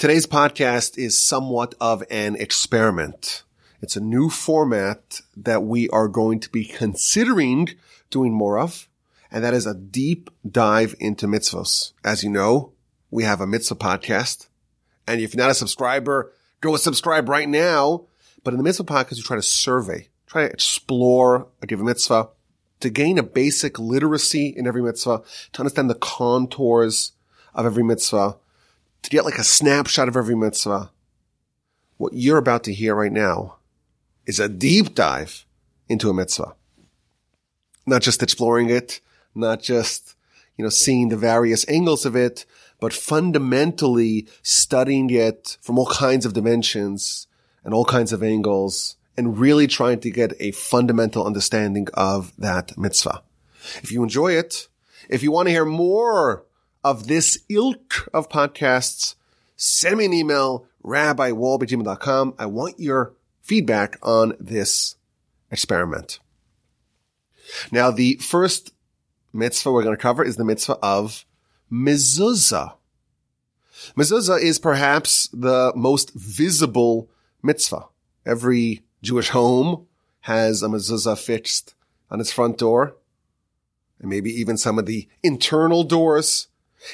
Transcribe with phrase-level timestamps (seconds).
[0.00, 3.42] Today's podcast is somewhat of an experiment.
[3.82, 7.68] It's a new format that we are going to be considering
[8.08, 8.88] doing more of,
[9.30, 11.92] and that is a deep dive into mitzvos.
[12.02, 12.72] As you know,
[13.10, 14.48] we have a mitzvah podcast,
[15.06, 16.32] and if you're not a subscriber,
[16.62, 18.06] go subscribe right now.
[18.42, 22.30] But in the mitzvah podcast, we try to survey, try to explore a given mitzvah,
[22.80, 25.20] to gain a basic literacy in every mitzvah,
[25.52, 27.12] to understand the contours
[27.54, 28.38] of every mitzvah,
[29.02, 30.90] to get like a snapshot of every mitzvah.
[31.96, 33.56] What you're about to hear right now
[34.26, 35.44] is a deep dive
[35.88, 36.54] into a mitzvah.
[37.86, 39.00] Not just exploring it,
[39.34, 40.14] not just,
[40.56, 42.44] you know, seeing the various angles of it,
[42.78, 47.26] but fundamentally studying it from all kinds of dimensions
[47.64, 52.76] and all kinds of angles and really trying to get a fundamental understanding of that
[52.78, 53.22] mitzvah.
[53.82, 54.68] If you enjoy it,
[55.08, 56.44] if you want to hear more
[56.84, 59.14] of this ilk of podcasts,
[59.56, 62.34] send me an email, rabbiwolbe.com.
[62.38, 64.96] I want your feedback on this
[65.50, 66.20] experiment.
[67.70, 68.72] Now, the first
[69.32, 71.24] mitzvah we're going to cover is the mitzvah of
[71.70, 72.74] mezuzah.
[73.96, 77.10] Mezuzah is perhaps the most visible
[77.42, 77.86] mitzvah.
[78.26, 79.86] Every Jewish home
[80.20, 81.74] has a mezuzah fixed
[82.10, 82.96] on its front door,
[83.98, 86.48] and maybe even some of the internal doors.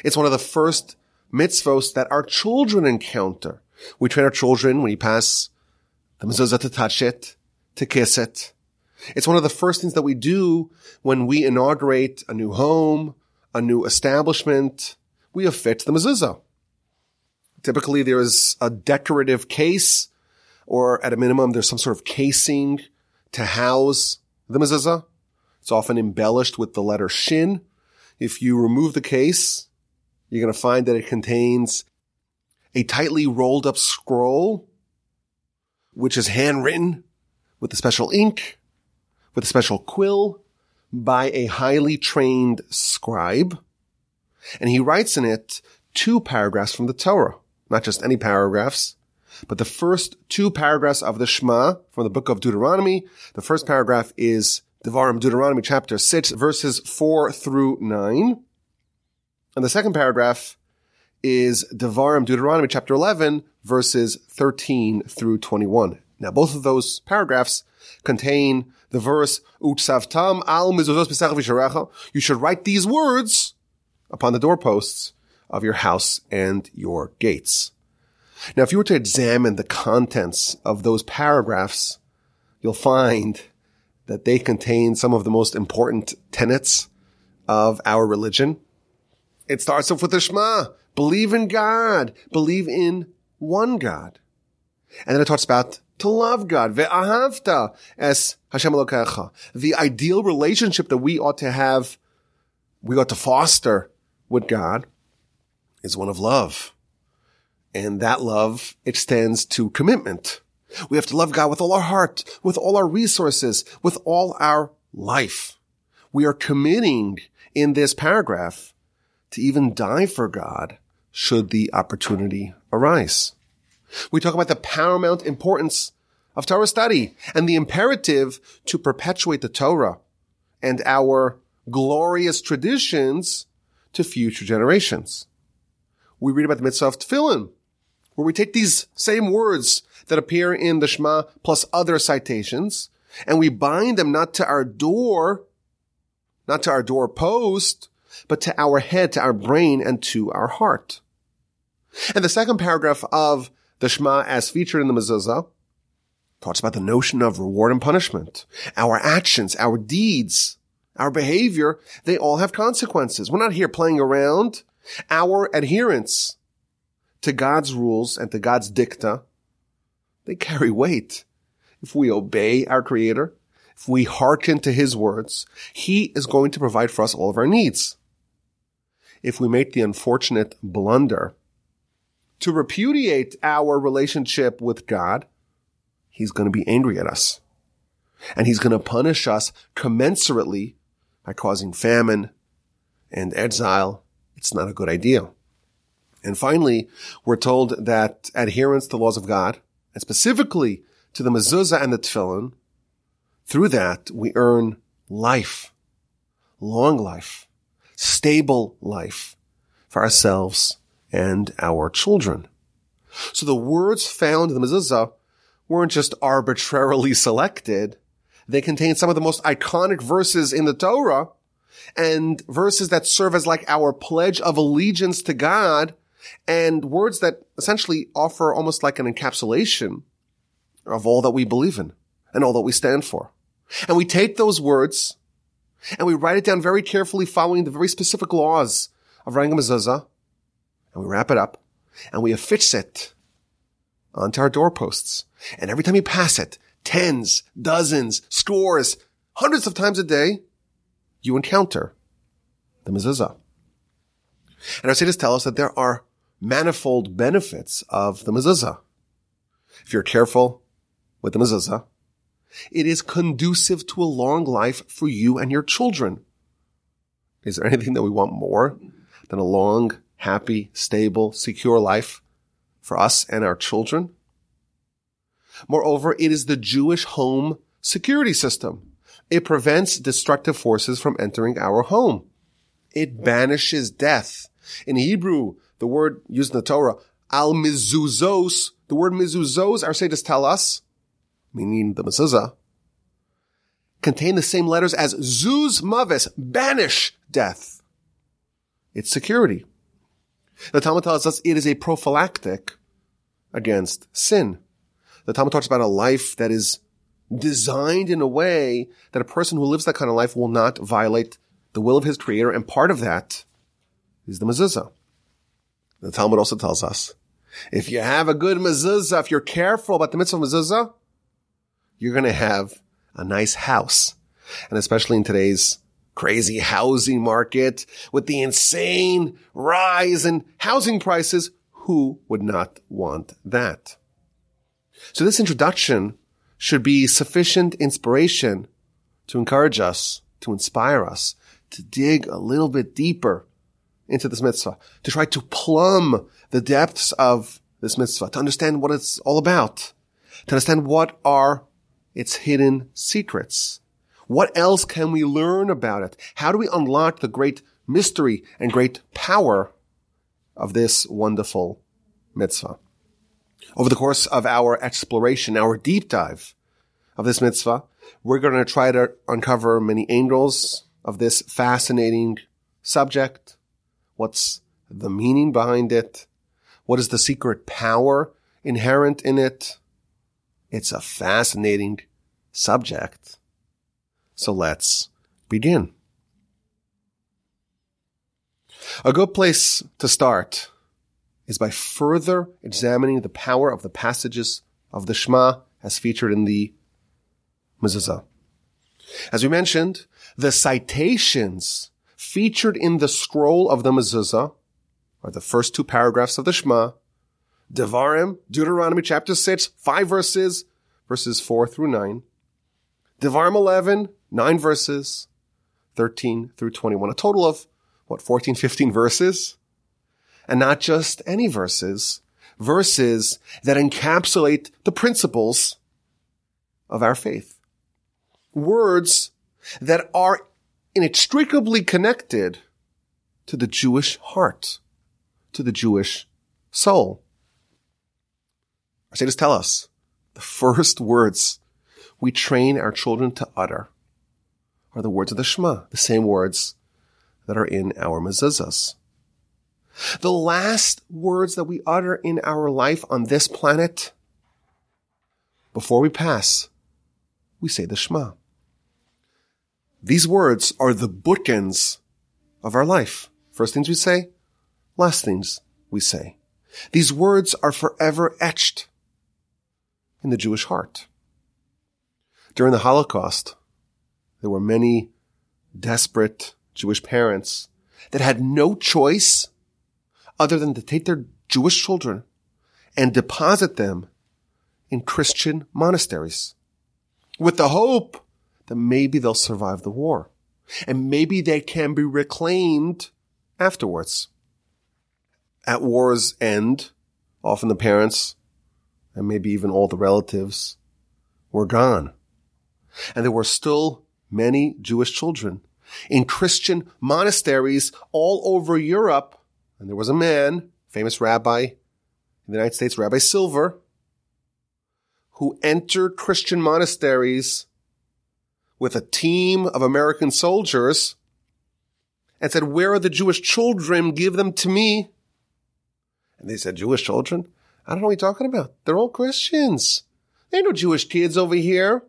[0.05, 0.97] It's one of the first
[1.33, 3.63] mitzvahs that our children encounter.
[3.99, 5.51] We train our children when you pass
[6.19, 7.37] the mezuzah to touch it,
[7.77, 8.53] to kiss it.
[9.15, 10.71] It's one of the first things that we do
[11.03, 13.15] when we inaugurate a new home,
[13.55, 14.97] a new establishment.
[15.33, 16.41] We affix the mezuzah.
[17.63, 20.09] Typically there is a decorative case
[20.67, 22.81] or at a minimum, there's some sort of casing
[23.33, 25.05] to house the mezuzah.
[25.61, 27.61] It's often embellished with the letter shin.
[28.19, 29.66] If you remove the case,
[30.29, 31.85] you're going to find that it contains
[32.75, 34.69] a tightly rolled up scroll,
[35.95, 37.05] which is handwritten
[37.61, 38.59] with a special ink,
[39.35, 40.43] with a special quill
[40.93, 43.59] by a highly trained scribe.
[44.61, 45.61] And he writes in it
[45.95, 47.37] two paragraphs from the Torah,
[47.71, 48.97] not just any paragraphs,
[49.49, 53.67] but the first two paragraphs of the Shema from the book of Deuteronomy, the first
[53.67, 58.43] paragraph is Devarim Deuteronomy chapter 6 verses 4 through 9.
[59.57, 60.59] And the second paragraph
[61.23, 65.99] is Devarim Deuteronomy chapter 11 verses 13 through 21.
[66.21, 67.65] Now both of those paragraphs
[68.05, 73.55] contain the verse Uchsavtam al mizuzos You should write these words
[74.11, 75.15] upon the doorposts
[75.49, 77.73] of your house and your gates.
[78.57, 81.99] Now, if you were to examine the contents of those paragraphs,
[82.61, 83.41] you'll find
[84.05, 86.89] that they contain some of the most important tenets
[87.49, 88.61] of our religion.
[89.49, 90.67] It starts off with the Shema.
[90.95, 92.13] Believe in God.
[92.33, 94.19] Believe in one God.
[95.07, 96.75] And then it talks about to love God.
[96.75, 99.31] Ve'ahavta es Hashem Elokecha.
[99.55, 101.99] The ideal relationship that we ought to have,
[102.83, 103.91] we ought to foster
[104.29, 104.87] with God
[105.83, 106.75] is one of love.
[107.75, 110.41] And that love extends to commitment.
[110.89, 114.37] We have to love God with all our heart, with all our resources, with all
[114.41, 115.59] our life.
[116.13, 117.19] We are committing
[117.55, 118.73] in this paragraph
[119.31, 120.79] to even die for God
[121.11, 123.33] should the opportunity arise.
[124.11, 125.93] We talk about the paramount importance
[126.35, 129.99] of Torah study and the imperative to perpetuate the Torah
[130.63, 131.39] and our
[131.71, 133.47] glorious traditions
[133.93, 135.27] to future generations.
[136.21, 137.51] We read about the mitzvah of tefillin,
[138.15, 142.91] where we take these same words that appear in the Shema plus other citations
[143.27, 145.45] and we bind them not to our door,
[146.47, 147.89] not to our door post,
[148.29, 151.01] but to our head, to our brain, and to our heart.
[152.15, 155.47] And the second paragraph of the Shema as featured in the mezuzah
[156.41, 158.47] talks about the notion of reward and punishment.
[158.77, 160.59] Our actions, our deeds,
[160.97, 163.31] our behavior, they all have consequences.
[163.31, 164.63] We're not here playing around.
[165.11, 166.37] Our adherence
[167.23, 169.23] to God's rules and to God's dicta,
[170.27, 171.25] they carry weight.
[171.83, 173.35] If we obey our creator,
[173.77, 177.37] if we hearken to his words, he is going to provide for us all of
[177.37, 177.97] our needs.
[179.23, 181.35] If we make the unfortunate blunder
[182.41, 185.27] to repudiate our relationship with God,
[186.11, 187.41] he's going to be angry at us.
[188.35, 190.75] And he's going to punish us commensurately
[191.25, 192.31] by causing famine
[193.11, 194.03] and exile.
[194.37, 195.29] It's not a good idea.
[196.23, 196.89] And finally,
[197.25, 199.61] we're told that adherence to the laws of God,
[199.95, 200.83] and specifically
[201.13, 202.53] to the mezuzah and the tefillin,
[203.47, 204.77] through that we earn
[205.09, 205.73] life,
[206.61, 207.46] long life,
[207.97, 209.37] stable life
[209.89, 210.77] for ourselves
[211.11, 212.47] and our children.
[213.33, 215.13] So the words found in the mezuzah
[215.69, 217.97] weren't just arbitrarily selected.
[218.47, 221.29] They contain some of the most iconic verses in the Torah
[221.97, 225.95] and verses that serve as like our pledge of allegiance to God
[226.47, 230.03] and words that essentially offer almost like an encapsulation
[230.85, 231.93] of all that we believe in
[232.33, 233.31] and all that we stand for.
[233.89, 235.17] And we take those words
[235.99, 238.89] and we write it down very carefully following the very specific laws
[239.27, 240.07] of writing mezuzah
[240.95, 241.63] and we wrap it up
[242.13, 243.15] and we affix it
[244.15, 245.27] onto our doorposts.
[245.59, 248.97] And every time you pass it, tens, dozens, scores,
[249.35, 250.41] hundreds of times a day,
[251.23, 251.95] you encounter
[252.85, 253.37] the mezuzah.
[254.83, 256.05] And our sages tell us that there are
[256.41, 258.79] manifold benefits of the mezuzah.
[259.85, 260.63] If you're careful
[261.21, 261.85] with the mezuzah,
[262.71, 266.25] it is conducive to a long life for you and your children.
[267.45, 268.79] Is there anything that we want more
[269.29, 272.21] than a long, happy, stable, secure life
[272.81, 274.11] for us and our children?
[275.69, 278.93] Moreover, it is the Jewish home security system.
[279.31, 282.27] It prevents destructive forces from entering our home.
[282.93, 284.49] It banishes death.
[284.87, 286.97] In Hebrew, the word used in the Torah,
[287.31, 290.83] al mizuzos, the word mizuzos, our sages tell us,
[291.57, 292.55] meaning the mezuzah,
[294.03, 297.83] contain the same letters as zuz mavis, banish death.
[298.95, 299.65] It's security.
[300.73, 302.77] The Talmud tells us it is a prophylactic
[303.53, 304.59] against sin.
[305.25, 306.81] The Talmud talks about a life that is
[307.37, 310.79] designed in a way that a person who lives that kind of life will not
[310.79, 311.39] violate
[311.73, 312.51] the will of his creator.
[312.51, 313.45] And part of that
[314.27, 314.93] is the mezuzah.
[316.01, 317.15] The Talmud also tells us,
[317.73, 320.93] if you have a good mezuzah, if you're careful about the mitzvah mezuzah,
[321.99, 322.81] you're going to have
[323.15, 324.15] a nice house.
[324.71, 325.79] And especially in today's
[326.15, 333.97] crazy housing market with the insane rise in housing prices, who would not want that?
[335.13, 336.17] So this introduction
[336.59, 338.67] should be sufficient inspiration
[339.27, 341.35] to encourage us, to inspire us,
[341.71, 343.47] to dig a little bit deeper
[344.09, 348.91] into this mitzvah, to try to plumb the depths of this mitzvah, to understand what
[348.91, 349.93] it's all about,
[350.47, 351.65] to understand what are
[352.17, 353.81] its hidden secrets.
[354.27, 356.17] What else can we learn about it?
[356.37, 359.73] How do we unlock the great mystery and great power
[360.57, 361.81] of this wonderful
[362.35, 362.79] mitzvah?
[363.77, 366.55] Over the course of our exploration, our deep dive
[367.17, 367.85] of this mitzvah,
[368.25, 372.39] we're going to try to uncover many angles of this fascinating
[372.83, 373.57] subject.
[374.17, 376.27] What's the meaning behind it?
[376.87, 378.33] What is the secret power
[378.65, 379.79] inherent in it?
[380.71, 382.01] It's a fascinating
[382.57, 383.39] subject.
[384.35, 385.11] So let's
[385.49, 385.93] begin.
[389.05, 390.71] A good place to start
[391.47, 394.63] is by further examining the power of the passages
[394.93, 396.73] of the Shema as featured in the
[397.83, 398.25] mezuzah.
[399.33, 400.07] As we mentioned,
[400.37, 404.55] the citations featured in the scroll of the mezuzah
[405.23, 406.93] are the first two paragraphs of the Shema,
[407.73, 410.65] Devarim, Deuteronomy chapter 6, five verses,
[411.09, 412.23] verses 4 through 9,
[413.21, 415.29] Devarim 11, nine verses,
[415.97, 417.67] 13 through 21, a total of,
[418.07, 419.57] what, 14, 15 verses?
[420.49, 422.21] And not just any verses,
[422.59, 425.77] verses that encapsulate the principles
[426.89, 427.59] of our faith.
[428.55, 429.33] Words
[429.81, 430.47] that are
[430.95, 432.59] inextricably connected
[433.47, 434.79] to the Jewish heart,
[435.53, 436.29] to the Jewish
[436.71, 437.23] soul.
[439.11, 439.89] Our sages tell us
[440.35, 441.61] the first words
[442.21, 443.89] we train our children to utter
[444.95, 446.75] are the words of the Shema, the same words
[447.47, 448.95] that are in our mezuzahs.
[450.21, 454.13] The last words that we utter in our life on this planet,
[455.75, 456.69] before we pass,
[457.61, 458.33] we say the Shema.
[460.03, 461.99] These words are the bookends
[462.63, 463.31] of our life.
[463.53, 464.31] First things we say,
[464.97, 466.37] last things we say.
[466.93, 468.89] These words are forever etched
[470.23, 471.07] in the Jewish heart.
[472.57, 473.55] During the Holocaust,
[474.41, 475.11] there were many
[475.79, 477.69] desperate Jewish parents
[478.13, 479.49] that had no choice
[480.41, 482.25] other than to take their Jewish children
[482.97, 484.07] and deposit them
[484.91, 486.55] in Christian monasteries
[487.39, 488.25] with the hope
[488.69, 490.31] that maybe they'll survive the war
[490.87, 493.11] and maybe they can be reclaimed
[493.61, 494.29] afterwards.
[495.67, 496.93] At war's end,
[497.45, 498.35] often the parents
[499.15, 500.79] and maybe even all the relatives
[501.53, 502.15] were gone.
[503.15, 505.61] And there were still many Jewish children
[506.11, 509.37] in Christian monasteries all over Europe
[509.79, 513.79] and there was a man, famous rabbi in the United States, Rabbi Silver,
[515.33, 517.67] who entered Christian monasteries
[518.79, 521.17] with a team of American soldiers
[522.41, 524.13] and said, where are the Jewish children?
[524.13, 525.11] Give them to me.
[526.39, 527.49] And they said, Jewish children?
[527.87, 528.73] I don't know what you're talking about.
[528.85, 530.05] They're all Christians.
[530.51, 532.03] There ain't no Jewish kids over here.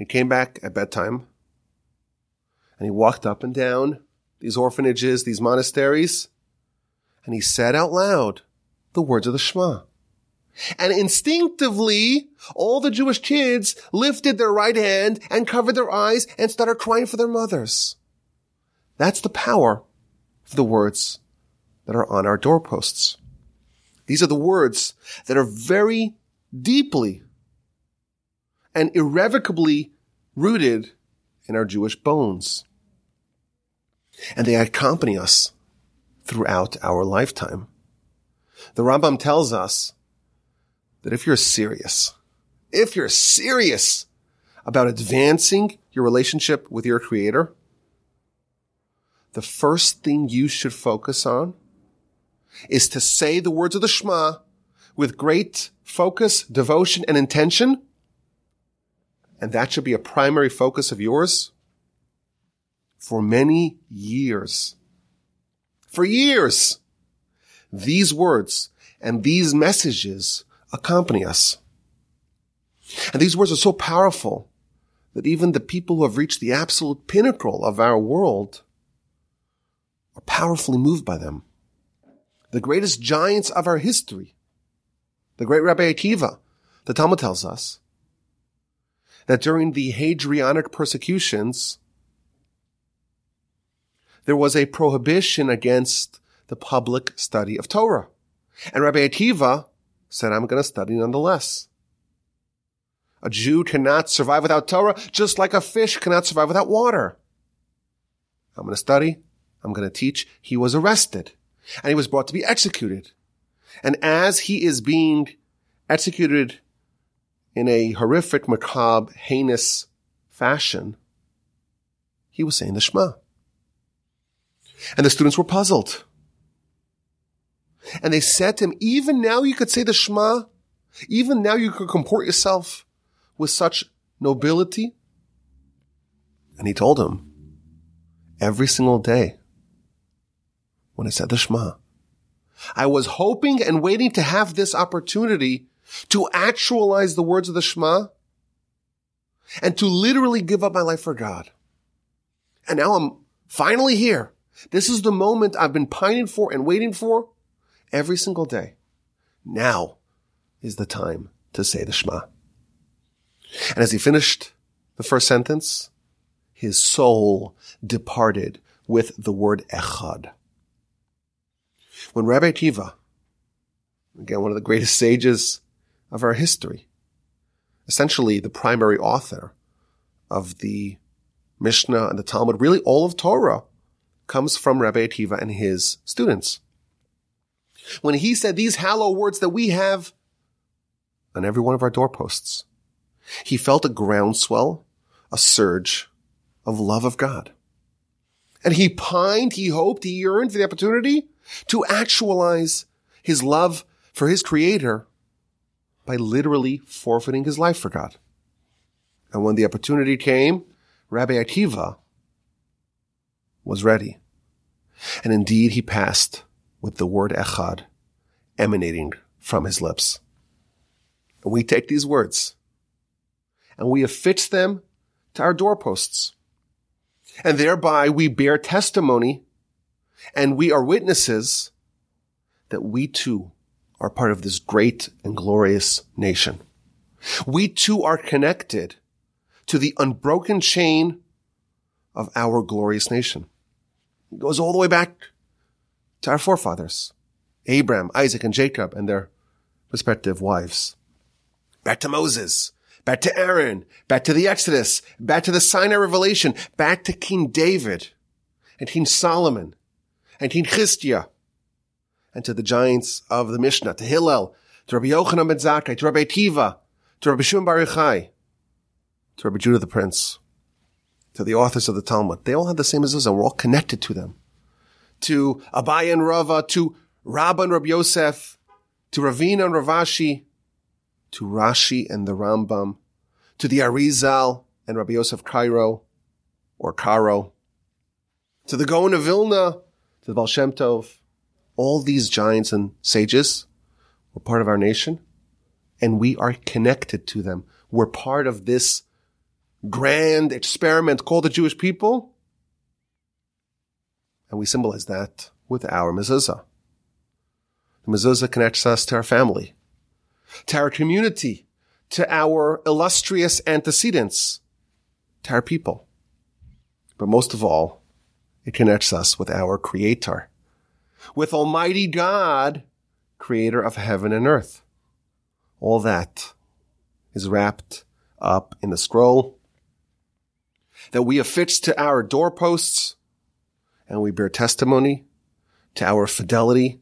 [0.00, 1.26] And he came back at bedtime
[2.78, 4.00] and he walked up and down
[4.38, 6.28] these orphanages, these monasteries,
[7.26, 8.40] and he said out loud
[8.94, 9.82] the words of the Shema.
[10.78, 16.50] And instinctively, all the Jewish kids lifted their right hand and covered their eyes and
[16.50, 17.96] started crying for their mothers.
[18.96, 19.82] That's the power
[20.46, 21.18] of the words
[21.84, 23.18] that are on our doorposts.
[24.06, 24.94] These are the words
[25.26, 26.14] that are very
[26.58, 27.22] deeply
[28.74, 29.92] and irrevocably
[30.36, 30.92] rooted
[31.46, 32.64] in our Jewish bones.
[34.36, 35.52] And they accompany us
[36.24, 37.68] throughout our lifetime.
[38.74, 39.94] The Rambam tells us
[41.02, 42.14] that if you're serious,
[42.70, 44.06] if you're serious
[44.64, 47.54] about advancing your relationship with your creator,
[49.32, 51.54] the first thing you should focus on
[52.68, 54.34] is to say the words of the Shema
[54.96, 57.82] with great focus, devotion, and intention.
[59.40, 61.52] And that should be a primary focus of yours
[62.98, 64.76] for many years.
[65.88, 66.78] For years.
[67.72, 68.70] These words
[69.00, 71.58] and these messages accompany us.
[73.12, 74.48] And these words are so powerful
[75.14, 78.62] that even the people who have reached the absolute pinnacle of our world
[80.16, 81.42] are powerfully moved by them.
[82.50, 84.34] The greatest giants of our history,
[85.36, 86.38] the great Rabbi Akiva,
[86.84, 87.78] the Talmud tells us
[89.26, 91.78] that during the Hadrianic persecutions,
[94.24, 98.08] there was a prohibition against the public study of Torah.
[98.72, 99.66] And Rabbi Akiva
[100.08, 101.68] said, I'm going to study nonetheless.
[103.22, 107.16] A Jew cannot survive without Torah, just like a fish cannot survive without water.
[108.56, 109.18] I'm going to study.
[109.62, 110.26] I'm going to teach.
[110.40, 111.32] He was arrested
[111.82, 113.10] and he was brought to be executed.
[113.82, 115.28] And as he is being
[115.88, 116.58] executed
[117.54, 119.86] in a horrific, macabre, heinous
[120.28, 120.96] fashion,
[122.30, 123.12] he was saying the Shema.
[124.96, 126.04] And the students were puzzled.
[128.02, 130.42] And they said to him, even now you could say the Shema?
[131.08, 132.86] Even now you could comport yourself
[133.36, 133.84] with such
[134.20, 134.94] nobility?
[136.58, 137.32] And he told him,
[138.40, 139.38] every single day
[140.94, 141.72] when I said the Shema,
[142.76, 145.69] I was hoping and waiting to have this opportunity
[146.08, 148.06] to actualize the words of the Shema
[149.62, 151.50] and to literally give up my life for God.
[152.68, 153.16] And now I'm
[153.48, 154.32] finally here.
[154.70, 157.28] This is the moment I've been pining for and waiting for
[157.92, 158.74] every single day.
[159.44, 159.96] Now
[160.62, 162.20] is the time to say the Shema.
[163.70, 164.52] And as he finished
[164.96, 165.90] the first sentence,
[166.52, 170.30] his soul departed with the word echad.
[172.12, 172.94] When Rabbi Akiva,
[174.18, 175.60] again, one of the greatest sages
[176.10, 176.88] of our history,
[177.86, 179.52] essentially the primary author
[180.30, 180.96] of the
[181.58, 183.64] Mishnah and the Talmud, really all of Torah,
[184.26, 186.60] comes from Rabbi Akiva and his students.
[188.00, 190.12] When he said these hallow words that we have
[191.34, 192.64] on every one of our doorposts,
[193.44, 194.84] he felt a groundswell,
[195.32, 196.08] a surge
[196.64, 197.52] of love of God.
[198.62, 201.28] And he pined, he hoped, he yearned for the opportunity
[201.68, 202.86] to actualize
[203.22, 205.06] his love for his creator
[206.04, 208.16] by literally forfeiting his life for God.
[209.32, 210.64] And when the opportunity came,
[211.08, 211.96] Rabbi Akiva
[213.64, 214.18] was ready.
[215.24, 216.44] And indeed he passed
[216.80, 217.84] with the word echad
[218.58, 220.20] emanating from his lips.
[221.42, 222.54] And we take these words
[223.78, 224.82] and we affix them
[225.34, 226.34] to our doorposts.
[227.44, 229.42] And thereby we bear testimony
[230.34, 231.70] and we are witnesses
[232.68, 233.52] that we too
[234.00, 236.60] are part of this great and glorious nation.
[237.46, 238.96] We too are connected
[239.66, 241.20] to the unbroken chain
[242.14, 243.46] of our glorious nation.
[244.32, 245.28] It goes all the way back
[246.22, 247.12] to our forefathers,
[247.66, 249.28] Abraham, Isaac, and Jacob and their
[249.90, 250.96] respective wives.
[251.84, 252.72] Back to Moses,
[253.04, 257.48] back to Aaron, back to the Exodus, back to the Sinai revelation, back to King
[257.48, 258.08] David
[258.78, 259.74] and King Solomon
[260.38, 261.26] and King Chizkiah
[262.34, 264.54] and to the giants of the Mishnah, to Hillel,
[264.86, 266.76] to Rabbi Yochanan ben Zakkai, to Rabbi Akiva,
[267.20, 268.28] to Rabbi Shimon Bar Yochai,
[269.36, 270.38] to Rabbi Judah the Prince
[271.34, 272.44] to the authors of the Talmud.
[272.44, 273.34] They all had the same mezuzah.
[273.34, 274.36] We're all connected to them.
[275.22, 278.58] To Abaye and Rava, to Rabbah and Rabbi Yosef,
[279.12, 280.44] to Ravina and Rav Ashi,
[281.32, 282.96] to Rashi and the Rambam,
[283.58, 286.02] to the Arizal and Rabbi Yosef Cairo,
[286.78, 287.52] or Karo,
[288.66, 289.72] to the Gaon of Vilna,
[290.22, 291.18] to the Baal Shem Tov,
[291.80, 293.64] all these giants and sages
[294.34, 295.18] were part of our nation,
[295.98, 297.64] and we are connected to them.
[297.90, 299.04] We're part of this
[299.88, 302.34] grand experiment called the Jewish people,
[304.50, 306.64] and we symbolize that with our mezuzah.
[308.04, 309.72] The mezuzah connects us to our family,
[310.66, 311.64] to our community,
[312.10, 314.60] to our illustrious antecedents,
[315.44, 316.06] to our people.
[317.16, 318.02] But most of all,
[318.66, 320.49] it connects us with our creator,
[321.34, 322.82] with Almighty God,
[323.38, 324.82] creator of heaven and earth.
[325.80, 326.52] All that
[327.34, 328.04] is wrapped
[328.40, 329.58] up in the scroll
[331.12, 333.16] that we affix to our doorposts
[334.08, 335.24] and we bear testimony
[335.94, 337.00] to our fidelity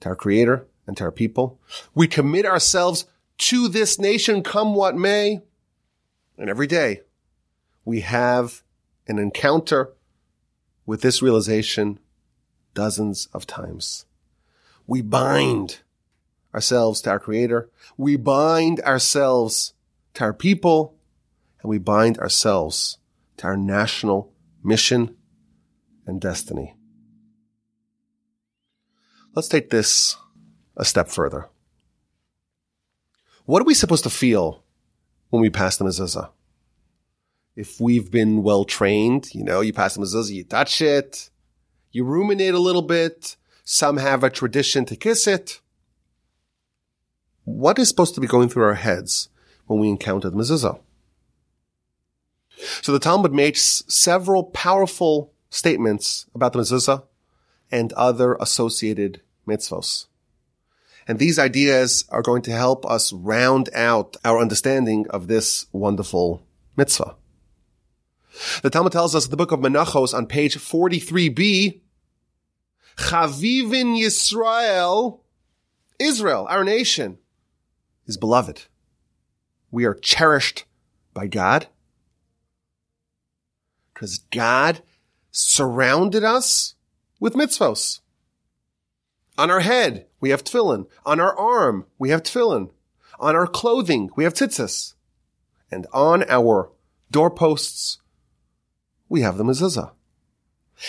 [0.00, 1.58] to our creator and to our people.
[1.94, 3.06] We commit ourselves
[3.38, 5.40] to this nation come what may.
[6.36, 7.00] And every day
[7.84, 8.62] we have
[9.06, 9.92] an encounter
[10.84, 11.98] with this realization
[12.74, 14.04] dozens of times.
[14.86, 15.80] We bind
[16.54, 17.70] ourselves to our creator.
[17.96, 19.72] We bind ourselves
[20.14, 20.96] to our people
[21.62, 22.98] and we bind ourselves
[23.38, 25.16] to our national mission
[26.06, 26.76] and destiny.
[29.34, 30.16] Let's take this
[30.76, 31.48] a step further.
[33.46, 34.62] What are we supposed to feel
[35.30, 36.30] when we pass the mezuzah?
[37.56, 41.30] If we've been well trained, you know, you pass the mezuzah, you touch it,
[41.94, 43.36] you ruminate a little bit.
[43.62, 45.60] Some have a tradition to kiss it.
[47.44, 49.28] What is supposed to be going through our heads
[49.66, 50.80] when we encounter the mezuzah?
[52.82, 57.04] So the Talmud makes several powerful statements about the mezuzah
[57.70, 60.06] and other associated mitzvos.
[61.06, 66.42] And these ideas are going to help us round out our understanding of this wonderful
[66.76, 67.14] mitzvah.
[68.62, 71.80] The Talmud tells us in the book of Menachos on page 43b,
[72.96, 75.20] Chavivin Yisrael,
[75.98, 77.18] Israel, our nation,
[78.06, 78.62] is beloved.
[79.70, 80.64] We are cherished
[81.12, 81.66] by God
[83.92, 84.82] because God
[85.30, 86.74] surrounded us
[87.18, 88.00] with mitzvos.
[89.36, 90.86] On our head, we have tefillin.
[91.04, 92.70] On our arm, we have tefillin.
[93.18, 94.94] On our clothing, we have tzitzis.
[95.70, 96.70] And on our
[97.10, 97.98] doorposts,
[99.08, 99.92] we have the mezuzah.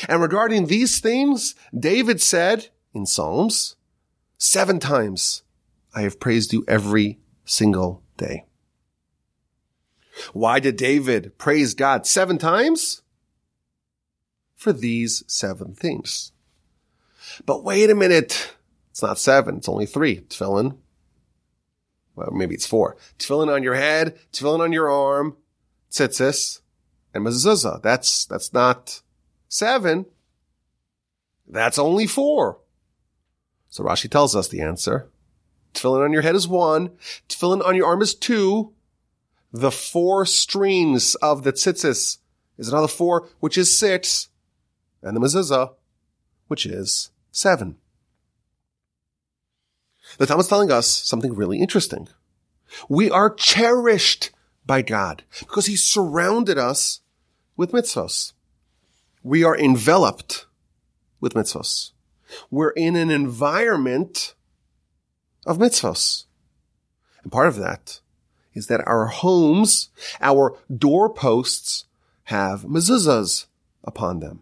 [0.08, 3.75] And regarding these things, David said in Psalms,
[4.38, 5.43] seven times,
[5.93, 8.45] I have praised you every single day.
[10.34, 13.01] Why did David praise God seven times?
[14.55, 16.31] For these seven things.
[17.45, 18.55] But wait a minute.
[18.91, 19.58] It's not seven.
[19.58, 20.21] It's only three.
[20.21, 20.77] Tefillin.
[22.15, 22.95] Well, maybe it's four.
[23.19, 25.36] Tefillin on your head, tefillin on your arm,
[25.91, 26.62] tzitzis,
[27.13, 27.81] and mezuzah.
[27.81, 29.01] That's, that's not
[29.55, 30.05] seven.
[31.47, 32.59] That's only four.
[33.69, 35.09] So Rashi tells us the answer.
[35.73, 36.91] Tefillin on your head is one.
[37.27, 38.73] Tefillin on your arm is two.
[39.51, 42.17] The four strings of the tzitzis
[42.57, 44.29] is another four, which is six.
[45.01, 45.73] And the mezuzah,
[46.47, 47.77] which is seven.
[50.17, 52.07] The Talmud is telling us something really interesting.
[52.89, 54.31] We are cherished
[54.65, 57.01] by God because he surrounded us
[57.57, 58.33] with mitzvos.
[59.25, 60.45] We are enveloped
[61.19, 61.93] with mitzvos.
[62.51, 64.35] We're in an environment
[65.47, 66.25] of mitzvos.
[67.23, 68.01] And part of that
[68.53, 69.89] is that our homes,
[70.21, 71.85] our doorposts
[72.25, 73.47] have mezuzahs
[73.83, 74.41] upon them.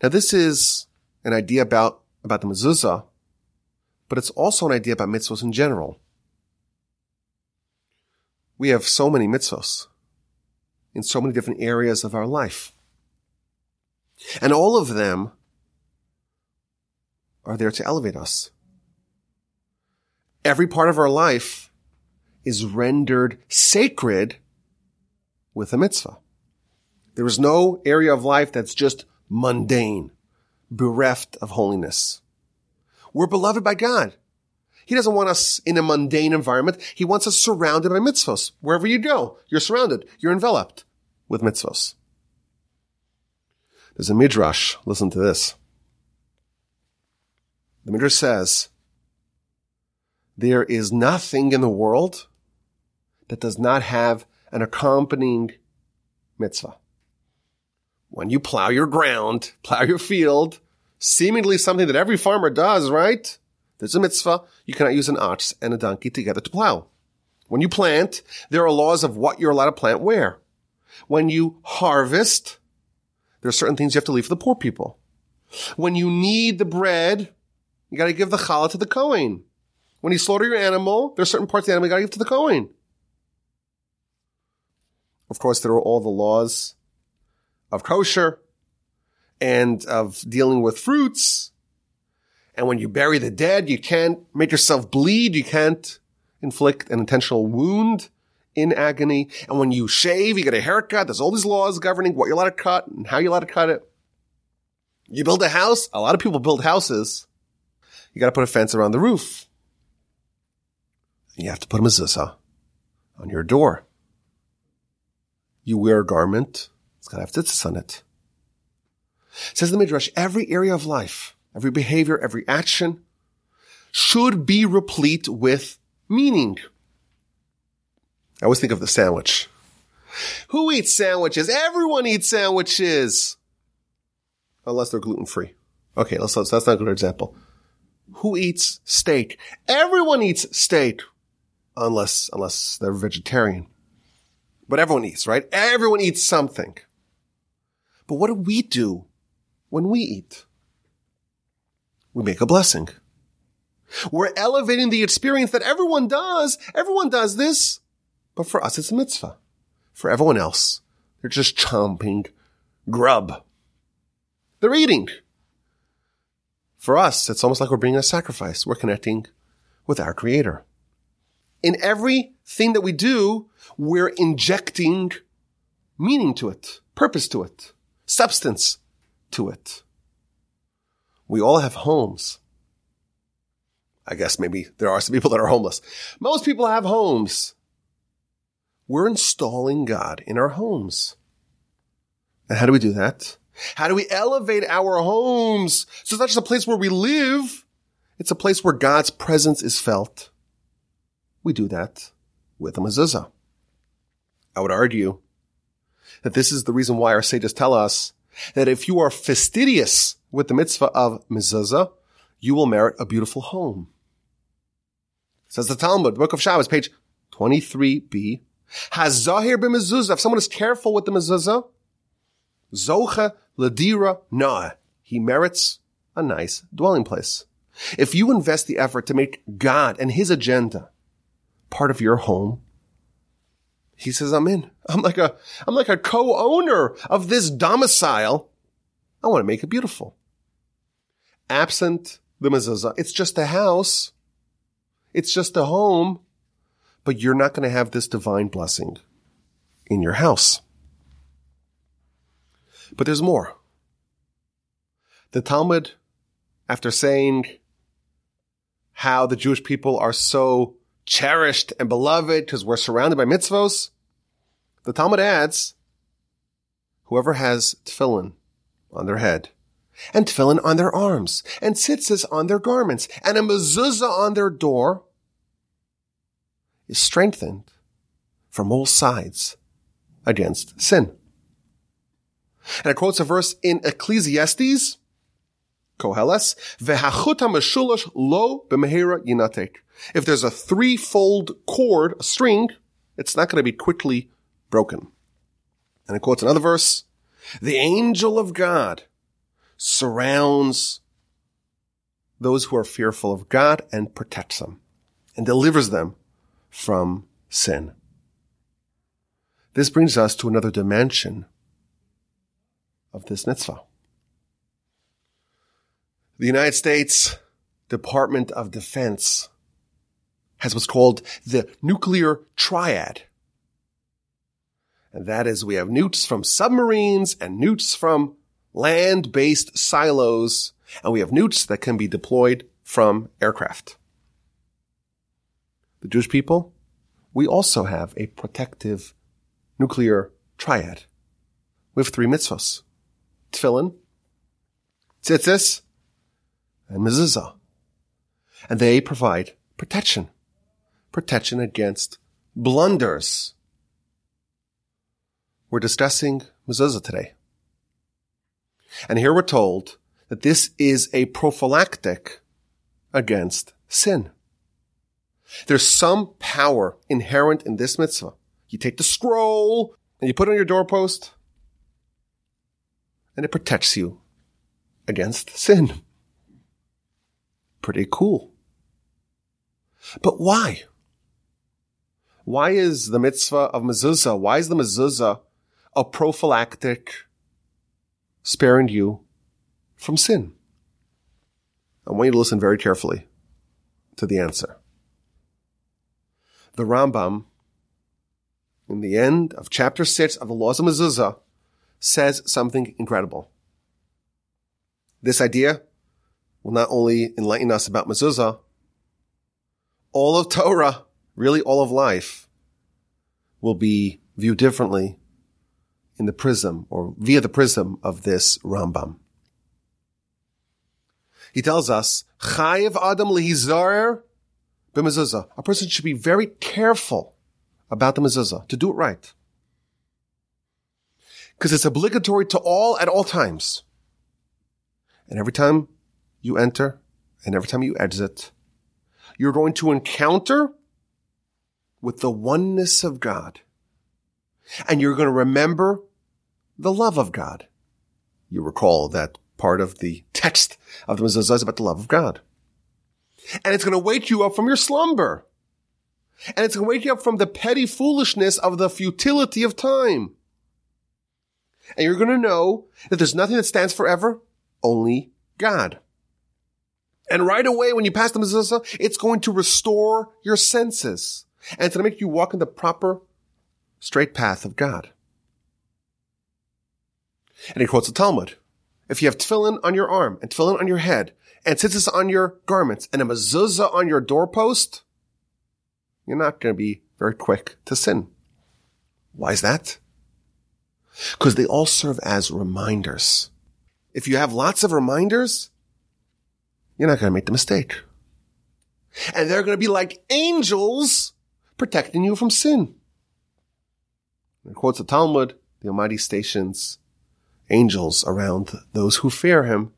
[0.00, 0.86] Now this is
[1.24, 3.02] an idea about, about the mezuzah,
[4.08, 5.98] but it's also an idea about mitzvahs in general.
[8.56, 9.88] We have so many mitzvahs
[10.98, 12.72] in so many different areas of our life.
[14.42, 15.30] And all of them
[17.44, 18.50] are there to elevate us.
[20.44, 21.70] Every part of our life
[22.44, 24.38] is rendered sacred
[25.54, 26.18] with a mitzvah.
[27.14, 30.10] There is no area of life that's just mundane,
[30.70, 32.22] bereft of holiness.
[33.12, 34.14] We're beloved by God.
[34.84, 36.82] He doesn't want us in a mundane environment.
[36.96, 38.50] He wants us surrounded by mitzvos.
[38.60, 40.08] Wherever you go, you're surrounded.
[40.18, 40.84] You're enveloped
[41.28, 41.94] with mitzvos.
[43.96, 44.76] There's a midrash.
[44.84, 45.54] Listen to this.
[47.84, 48.68] The midrash says,
[50.36, 52.26] there is nothing in the world
[53.28, 55.52] that does not have an accompanying
[56.38, 56.76] mitzvah
[58.10, 60.60] when you plow your ground, plow your field,
[60.98, 63.38] seemingly something that every farmer does, right?
[63.78, 64.42] There's a mitzvah.
[64.66, 66.86] You cannot use an ox and a donkey together to plow.
[67.48, 70.38] When you plant, there are laws of what you're allowed to plant where.
[71.06, 72.58] When you harvest,
[73.40, 74.98] there are certain things you have to leave for the poor people.
[75.76, 77.32] When you knead the bread,
[77.90, 79.44] you got to give the challah to the Kohen.
[80.00, 82.02] When you slaughter your animal, there are certain parts of the animal you got to
[82.02, 82.70] give to the Kohen.
[85.30, 86.74] Of course, there are all the laws
[87.70, 88.40] of kosher
[89.40, 91.52] and of dealing with fruits.
[92.54, 95.34] And when you bury the dead, you can't make yourself bleed.
[95.34, 95.98] You can't
[96.42, 98.08] inflict an intentional wound
[98.60, 99.28] in agony.
[99.48, 101.06] And when you shave, you get a haircut.
[101.06, 103.46] There's all these laws governing what you're allowed to cut and how you're allowed to
[103.46, 103.82] cut it.
[105.08, 105.88] You build a house.
[105.92, 107.26] A lot of people build houses.
[108.12, 109.46] You got to put a fence around the roof.
[111.36, 112.34] You have to put a mezuzah
[113.18, 113.84] on your door.
[115.64, 116.68] You wear a garment.
[116.98, 118.02] It's got to have tzitzis on it.
[119.54, 123.04] Says the Midrash, every area of life, every behavior, every action
[123.92, 126.58] should be replete with meaning.
[128.40, 129.48] I always think of the sandwich.
[130.48, 131.48] Who eats sandwiches?
[131.48, 133.36] Everyone eats sandwiches.
[134.66, 135.54] Unless they're gluten free.
[135.96, 137.34] Okay, let's, let's, that's not a good example.
[138.14, 139.38] Who eats steak?
[139.66, 141.02] Everyone eats steak.
[141.76, 143.66] Unless, unless they're vegetarian.
[144.68, 145.46] But everyone eats, right?
[145.52, 146.76] Everyone eats something.
[148.06, 149.04] But what do we do
[149.68, 150.44] when we eat?
[152.12, 152.88] We make a blessing.
[154.10, 156.58] We're elevating the experience that everyone does.
[156.74, 157.80] Everyone does this.
[158.38, 159.36] But for us, it's a mitzvah.
[159.92, 160.80] For everyone else,
[161.20, 162.28] they're just chomping
[162.88, 163.42] grub.
[164.60, 165.08] They're eating.
[166.76, 168.64] For us, it's almost like we're bringing a sacrifice.
[168.64, 169.26] We're connecting
[169.88, 170.64] with our creator.
[171.64, 175.10] In everything that we do, we're injecting
[175.98, 177.72] meaning to it, purpose to it,
[178.06, 178.78] substance
[179.32, 179.82] to it.
[181.26, 182.38] We all have homes.
[184.06, 185.80] I guess maybe there are some people that are homeless.
[186.20, 187.56] Most people have homes.
[188.88, 191.16] We're installing God in our homes.
[192.48, 193.36] And how do we do that?
[193.74, 195.86] How do we elevate our homes?
[196.04, 197.66] So it's not just a place where we live.
[198.18, 200.30] It's a place where God's presence is felt.
[201.44, 202.10] We do that
[202.58, 203.30] with a mezuzah.
[204.56, 205.20] I would argue
[206.22, 208.12] that this is the reason why our sages tell us
[208.54, 211.92] that if you are fastidious with the mitzvah of mezuzah,
[212.40, 213.88] you will merit a beautiful home.
[215.48, 216.90] Says the Talmud, Book of Shabbos, page
[217.32, 218.40] 23b.
[218.92, 220.12] Hazahir b'mezuzah.
[220.12, 221.66] If someone is careful with the mezuzah,
[222.74, 224.70] zocha ladira na.
[225.02, 225.80] He merits
[226.14, 227.44] a nice dwelling place.
[227.96, 230.90] If you invest the effort to make God and His agenda
[231.70, 232.60] part of your home,
[233.98, 234.70] he says, I'm in.
[234.88, 235.34] I'm like a,
[235.66, 238.48] I'm like a co-owner of this domicile.
[239.22, 240.16] I want to make it beautiful.
[241.50, 244.12] Absent the mezuzah, it's just a house.
[245.12, 246.20] It's just a home,
[247.04, 248.98] but you're not going to have this divine blessing
[249.86, 250.60] in your house.
[252.96, 253.56] But there's more.
[255.32, 255.92] The Talmud,
[256.68, 257.46] after saying
[258.92, 263.90] how the Jewish people are so cherished and beloved because we're surrounded by mitzvos,
[264.84, 265.74] the Talmud adds,
[267.04, 268.32] whoever has tefillin
[268.92, 269.50] on their head
[270.14, 274.50] and tefillin on their arms and tzitzis on their garments and a mezuzah on their
[274.50, 275.04] door
[276.88, 277.64] is strengthened
[278.50, 279.56] from all sides
[280.26, 281.12] against sin.
[282.84, 284.98] And it quotes a verse in Ecclesiastes,
[285.98, 289.76] Koheles, Ve'hachuta meshulash lo b'mehera yinatek.
[290.14, 292.68] If there's a threefold cord, a string,
[293.16, 294.30] it's not going to be quickly
[294.70, 295.08] broken.
[296.06, 297.04] And it quotes another verse,
[297.60, 299.04] the angel of God
[299.76, 301.00] surrounds
[302.40, 304.80] those who are fearful of God and protects them
[305.36, 306.14] and delivers them
[306.78, 307.90] from sin.
[309.74, 311.44] This brings us to another dimension
[313.12, 313.80] of this mitzvah.
[316.38, 317.36] The United States
[317.88, 319.48] Department of Defense
[320.58, 323.22] has what's called the nuclear triad.
[325.12, 328.36] And that is we have nukes from submarines and nukes from
[328.72, 333.96] land-based silos, and we have nukes that can be deployed from aircraft
[336.00, 336.72] the Jewish people,
[337.34, 339.14] we also have a protective
[339.78, 341.04] nuclear triad.
[341.94, 342.82] We have three mitzvahs.
[343.52, 343.94] Tefillin,
[345.22, 345.82] tzitzis,
[346.88, 347.54] and mezuzah.
[348.68, 350.30] And they provide protection.
[351.12, 352.18] Protection against
[352.54, 353.54] blunders.
[355.70, 357.34] We're discussing mezuzah today.
[359.08, 362.40] And here we're told that this is a prophylactic
[363.12, 364.30] against sin.
[365.66, 368.34] There's some power inherent in this mitzvah.
[368.68, 371.32] You take the scroll and you put it on your doorpost
[373.36, 374.20] and it protects you
[375.06, 376.02] against sin.
[377.82, 378.52] Pretty cool.
[380.22, 380.82] But why?
[382.44, 385.40] Why is the mitzvah of mezuzah, why is the mezuzah
[385.94, 387.12] a prophylactic
[388.42, 389.20] sparing you
[389.96, 390.54] from sin?
[392.06, 393.28] I want you to listen very carefully
[394.16, 394.77] to the answer.
[396.78, 397.44] The Rambam,
[398.88, 401.40] in the end of chapter 6 of the Laws of Mezuzah,
[401.98, 403.50] says something incredible.
[405.20, 405.82] This idea
[406.62, 408.60] will not only enlighten us about mezuzah,
[410.12, 412.48] all of Torah, really all of life,
[413.60, 415.18] will be viewed differently
[416.16, 419.16] in the prism or via the prism of this Rambam.
[421.52, 424.22] He tells us, Chayiv Adam lihizar
[425.02, 425.48] b'mezuzah.
[425.56, 427.34] A person should be very careful
[427.90, 429.32] about the mezuzah to do it right.
[431.56, 433.82] Because it's obligatory to all at all times.
[435.28, 435.88] And every time
[436.40, 437.00] you enter
[437.44, 438.50] and every time you exit,
[439.36, 440.72] you're going to encounter
[442.00, 443.60] with the oneness of God.
[444.88, 446.02] And you're going to remember
[446.78, 447.66] the love of God.
[448.50, 452.08] You recall that part of the text of the mezuzah is about the love of
[452.08, 452.40] God.
[453.64, 455.46] And it's going to wake you up from your slumber.
[456.56, 459.76] And it's going to wake you up from the petty foolishness of the futility of
[459.76, 460.34] time.
[461.96, 464.40] And you're going to know that there's nothing that stands forever,
[464.82, 465.98] only God.
[467.30, 471.44] And right away, when you pass the mezuzah, it's going to restore your senses.
[471.72, 473.20] And it's going to make you walk in the proper,
[474.00, 475.10] straight path of God.
[477.74, 478.54] And he quotes the Talmud.
[479.08, 481.32] If you have tefillin on your arm and tefillin on your head
[481.64, 485.02] and tzitzis on your garments and a mezuzah on your doorpost,
[486.26, 488.28] you're not going to be very quick to sin.
[489.32, 489.98] Why is that?
[491.32, 493.50] Because they all serve as reminders.
[494.12, 495.70] If you have lots of reminders,
[496.96, 498.02] you're not going to make the mistake.
[499.34, 501.32] And they're going to be like angels
[501.76, 502.94] protecting you from sin.
[504.68, 506.98] It quotes the Talmud, the Almighty stations
[507.70, 509.92] angels around those who fear him,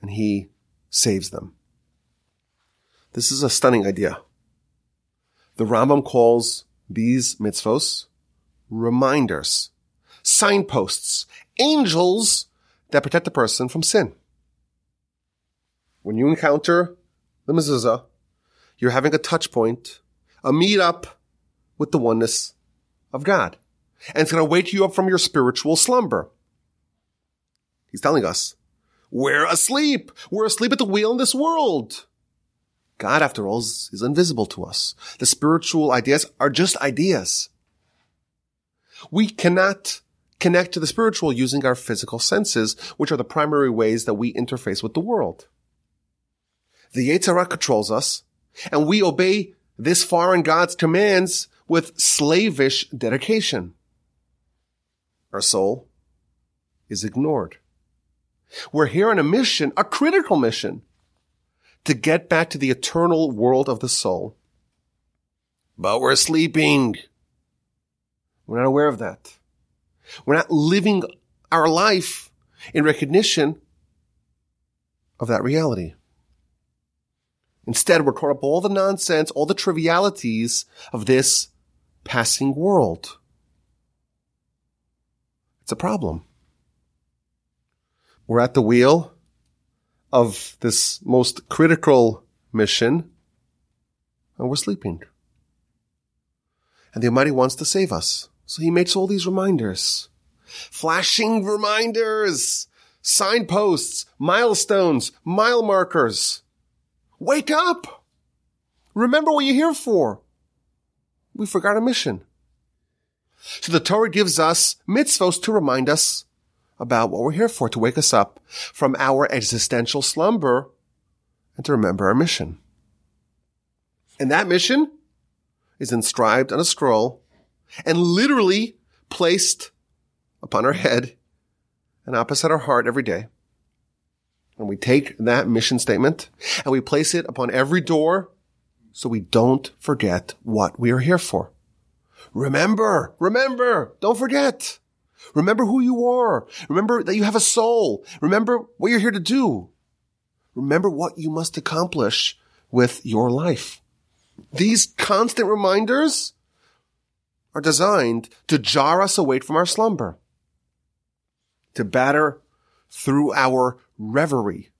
[0.00, 0.48] and he
[0.90, 1.54] saves them.
[3.12, 4.20] This is a stunning idea.
[5.56, 8.06] The Rambam calls these mitzvos
[8.70, 9.70] reminders,
[10.22, 11.26] signposts,
[11.58, 12.46] angels
[12.90, 14.12] that protect the person from sin.
[16.02, 16.96] When you encounter
[17.46, 18.04] the mezuzah,
[18.78, 20.00] you're having a touch point,
[20.42, 21.06] a meetup
[21.76, 22.54] with the oneness
[23.12, 23.56] of God.
[24.14, 26.30] And it's going to wake you up from your spiritual slumber.
[27.90, 28.54] He's telling us,
[29.10, 30.12] we're asleep.
[30.30, 32.06] We're asleep at the wheel in this world.
[32.98, 34.94] God, after all, is, is invisible to us.
[35.18, 37.48] The spiritual ideas are just ideas.
[39.10, 40.00] We cannot
[40.38, 44.32] connect to the spiritual using our physical senses, which are the primary ways that we
[44.34, 45.48] interface with the world.
[46.92, 48.24] The Yetzer Hara controls us,
[48.70, 53.74] and we obey this foreign God's commands with slavish dedication.
[55.32, 55.86] Our soul
[56.88, 57.59] is ignored.
[58.72, 60.82] We're here on a mission, a critical mission,
[61.84, 64.36] to get back to the eternal world of the soul.
[65.78, 66.96] But we're sleeping.
[68.46, 69.38] We're not aware of that.
[70.26, 71.04] We're not living
[71.50, 72.30] our life
[72.74, 73.60] in recognition
[75.18, 75.94] of that reality.
[77.66, 81.48] Instead, we're caught up all the nonsense, all the trivialities of this
[82.04, 83.18] passing world.
[85.62, 86.24] It's a problem.
[88.30, 89.12] We're at the wheel
[90.12, 93.10] of this most critical mission
[94.38, 95.02] and we're sleeping.
[96.94, 98.28] And the Almighty wants to save us.
[98.46, 100.10] So he makes all these reminders.
[100.44, 102.68] Flashing reminders,
[103.02, 106.42] signposts, milestones, mile markers.
[107.18, 108.04] Wake up!
[108.94, 110.20] Remember what you're here for.
[111.34, 112.22] We forgot a mission.
[113.40, 116.26] So the Torah gives us mitzvos to remind us
[116.80, 120.70] about what we're here for, to wake us up from our existential slumber
[121.56, 122.58] and to remember our mission.
[124.18, 124.90] And that mission
[125.78, 127.22] is inscribed on a scroll
[127.84, 128.76] and literally
[129.10, 129.70] placed
[130.42, 131.16] upon our head
[132.06, 133.26] and opposite our heart every day.
[134.58, 136.28] And we take that mission statement
[136.64, 138.30] and we place it upon every door
[138.92, 141.52] so we don't forget what we are here for.
[142.34, 144.79] Remember, remember, don't forget.
[145.34, 146.46] Remember who you are.
[146.68, 148.04] Remember that you have a soul.
[148.20, 149.70] Remember what you're here to do.
[150.54, 152.38] Remember what you must accomplish
[152.70, 153.80] with your life.
[154.52, 156.32] These constant reminders
[157.54, 160.18] are designed to jar us awake from our slumber,
[161.74, 162.40] to batter
[162.90, 164.70] through our reverie,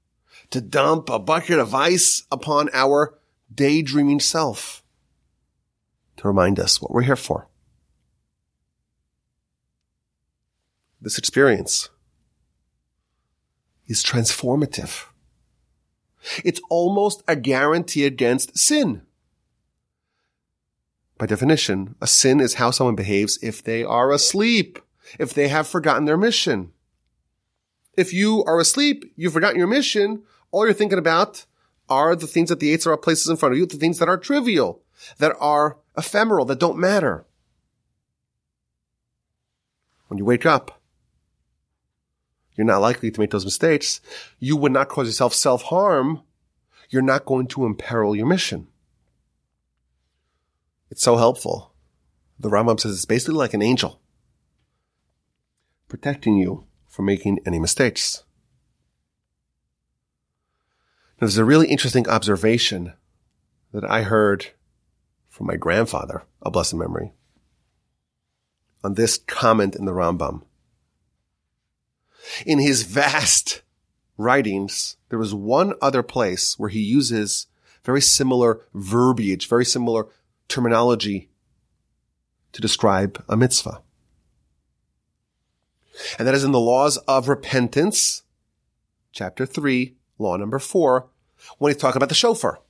[0.50, 3.18] to dump a bucket of ice upon our
[3.52, 4.82] daydreaming self,
[6.16, 7.49] to remind us what we're here for.
[11.00, 11.88] This experience
[13.86, 15.06] is transformative.
[16.44, 19.02] It's almost a guarantee against sin.
[21.16, 24.78] By definition, a sin is how someone behaves if they are asleep,
[25.18, 26.72] if they have forgotten their mission.
[27.96, 31.46] If you are asleep, you've forgotten your mission, all you're thinking about
[31.88, 34.08] are the things that the Yetzer Hara places in front of you, the things that
[34.08, 34.82] are trivial,
[35.18, 37.26] that are ephemeral, that don't matter.
[40.08, 40.79] When you wake up,
[42.56, 44.00] you're not likely to make those mistakes.
[44.38, 46.22] You would not cause yourself self-harm.
[46.88, 48.66] You're not going to imperil your mission.
[50.90, 51.72] It's so helpful.
[52.38, 54.00] The Rambam says it's basically like an angel
[55.88, 58.22] protecting you from making any mistakes.
[61.20, 62.94] Now, there's a really interesting observation
[63.72, 64.46] that I heard
[65.28, 67.12] from my grandfather, a blessed memory,
[68.82, 70.42] on this comment in the Rambam.
[72.46, 73.62] In his vast
[74.16, 77.46] writings, there was one other place where he uses
[77.84, 80.06] very similar verbiage, very similar
[80.48, 81.30] terminology
[82.52, 83.80] to describe a mitzvah.
[86.18, 88.22] And that is in the laws of repentance,
[89.12, 91.08] chapter three, law number four,
[91.58, 92.60] when he's talking about the shofar.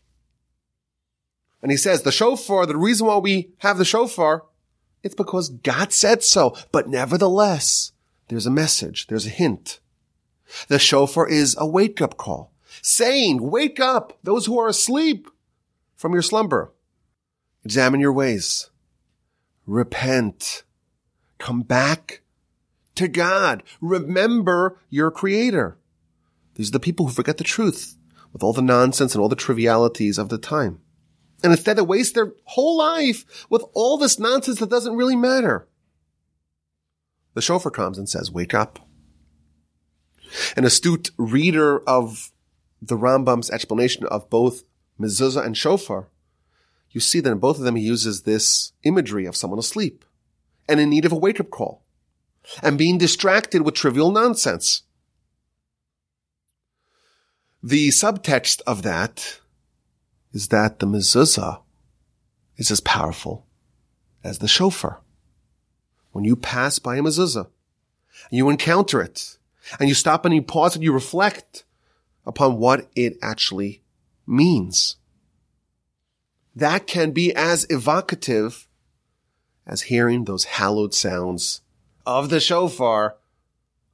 [1.62, 4.46] And he says the shofar, the reason why we have the shofar,
[5.02, 6.56] it's because God said so.
[6.72, 7.92] But nevertheless,
[8.30, 9.08] there's a message.
[9.08, 9.80] There's a hint.
[10.68, 15.28] The shofar is a wake up call saying, wake up those who are asleep
[15.96, 16.72] from your slumber.
[17.64, 18.70] Examine your ways.
[19.66, 20.62] Repent.
[21.38, 22.22] Come back
[22.94, 23.62] to God.
[23.80, 25.78] Remember your creator.
[26.54, 27.96] These are the people who forget the truth
[28.32, 30.80] with all the nonsense and all the trivialities of the time.
[31.42, 35.66] And instead they waste their whole life with all this nonsense that doesn't really matter.
[37.34, 38.78] The shofar comes and says, wake up.
[40.56, 42.32] An astute reader of
[42.82, 44.64] the Rambam's explanation of both
[44.98, 46.08] mezuzah and shofar,
[46.90, 50.04] you see that in both of them he uses this imagery of someone asleep
[50.68, 51.84] and in need of a wake-up call
[52.62, 54.82] and being distracted with trivial nonsense.
[57.62, 59.40] The subtext of that
[60.32, 61.60] is that the mezuzah
[62.56, 63.46] is as powerful
[64.24, 65.00] as the shofar.
[66.12, 67.46] When you pass by a mezuzah,
[68.30, 69.38] and you encounter it,
[69.78, 71.64] and you stop and you pause and you reflect
[72.26, 73.82] upon what it actually
[74.26, 74.96] means.
[76.54, 78.66] That can be as evocative
[79.66, 81.62] as hearing those hallowed sounds
[82.04, 83.16] of the shofar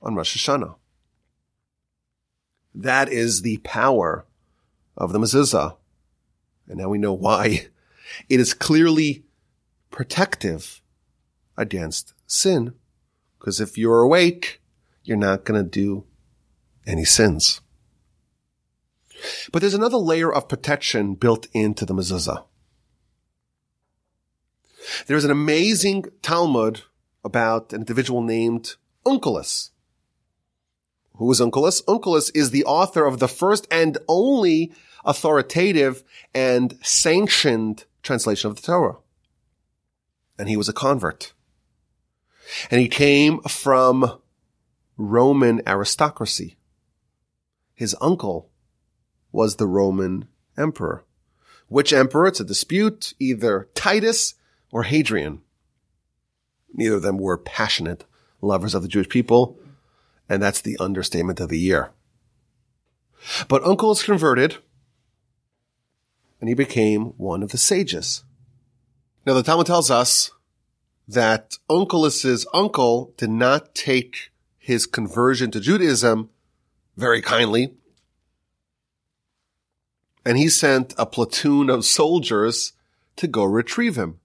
[0.00, 0.76] on Rosh Hashanah.
[2.74, 4.24] That is the power
[4.96, 5.76] of the mezuzah.
[6.68, 7.66] And now we know why.
[8.28, 9.24] It is clearly
[9.90, 10.80] protective
[11.56, 12.74] against sin.
[13.38, 14.60] Because if you're awake,
[15.04, 16.04] you're not going to do
[16.86, 17.60] any sins.
[19.52, 22.44] But there's another layer of protection built into the mezuzah.
[25.06, 26.82] There's an amazing Talmud
[27.24, 29.70] about an individual named Onkelos.
[31.16, 31.82] Who is Onkelos?
[31.86, 34.72] Onkelos is the author of the first and only
[35.04, 38.96] authoritative and sanctioned translation of the Torah.
[40.38, 41.32] And he was a convert.
[42.70, 44.18] And he came from
[44.96, 46.56] Roman aristocracy.
[47.74, 48.50] His uncle
[49.32, 51.04] was the Roman emperor.
[51.68, 52.26] Which emperor?
[52.26, 54.34] It's a dispute, either Titus
[54.70, 55.42] or Hadrian.
[56.72, 58.04] Neither of them were passionate
[58.40, 59.58] lovers of the Jewish people,
[60.28, 61.90] and that's the understatement of the year.
[63.48, 64.58] But Onkelos converted,
[66.40, 68.24] and he became one of the sages.
[69.26, 70.30] Now the Talmud tells us
[71.08, 76.30] that Onkelos' uncle did not take his conversion to Judaism
[76.96, 77.74] very kindly.
[80.24, 82.72] And he sent a platoon of soldiers
[83.16, 84.18] to go retrieve him.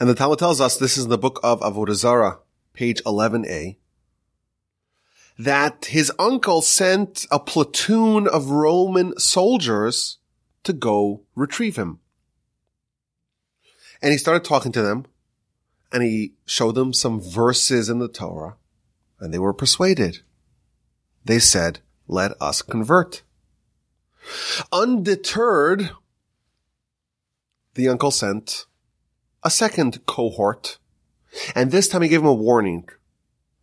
[0.00, 2.38] And the Talmud tells us, this is in the book of Avodah Zarah,
[2.72, 3.76] page 11a,
[5.38, 10.18] that his uncle sent a platoon of Roman soldiers
[10.64, 11.98] to go retrieve him.
[14.00, 15.04] And he started talking to them
[15.92, 18.56] and he showed them some verses in the Torah
[19.20, 20.20] and they were persuaded.
[21.24, 23.22] They said, let us convert.
[24.72, 25.90] Undeterred,
[27.74, 28.66] the uncle sent
[29.42, 30.78] a second cohort
[31.54, 32.88] and this time he gave him a warning.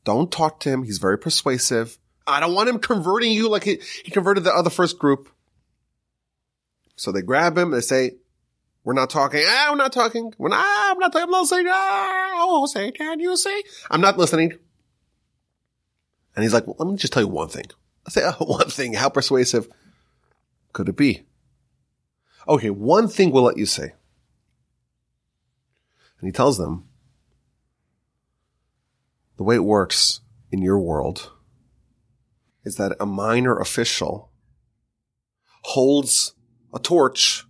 [0.04, 0.84] Don't talk to him.
[0.84, 1.98] He's very persuasive.
[2.28, 5.30] I don't want him converting you like he, he converted the other first group.
[6.96, 7.72] So they grab him.
[7.72, 8.12] They say,
[8.86, 9.42] we're not talking.
[9.44, 10.32] Ah, we're not talking.
[10.38, 11.24] We're not, ah, I'm not talking.
[11.24, 11.66] I'm not listening.
[11.68, 13.64] Ah, oh, say, can you see?
[13.90, 14.54] I'm not listening.
[16.36, 17.66] And he's like, well, let me just tell you one thing.
[18.06, 18.94] I say, oh, one thing.
[18.94, 19.68] How persuasive
[20.72, 21.24] could it be?
[22.48, 23.94] Okay, one thing we'll let you say.
[26.20, 26.88] And he tells them,
[29.38, 30.22] the way it works
[30.52, 31.32] in your world
[32.64, 34.30] is that a minor official
[35.64, 36.36] holds
[36.72, 37.45] a torch,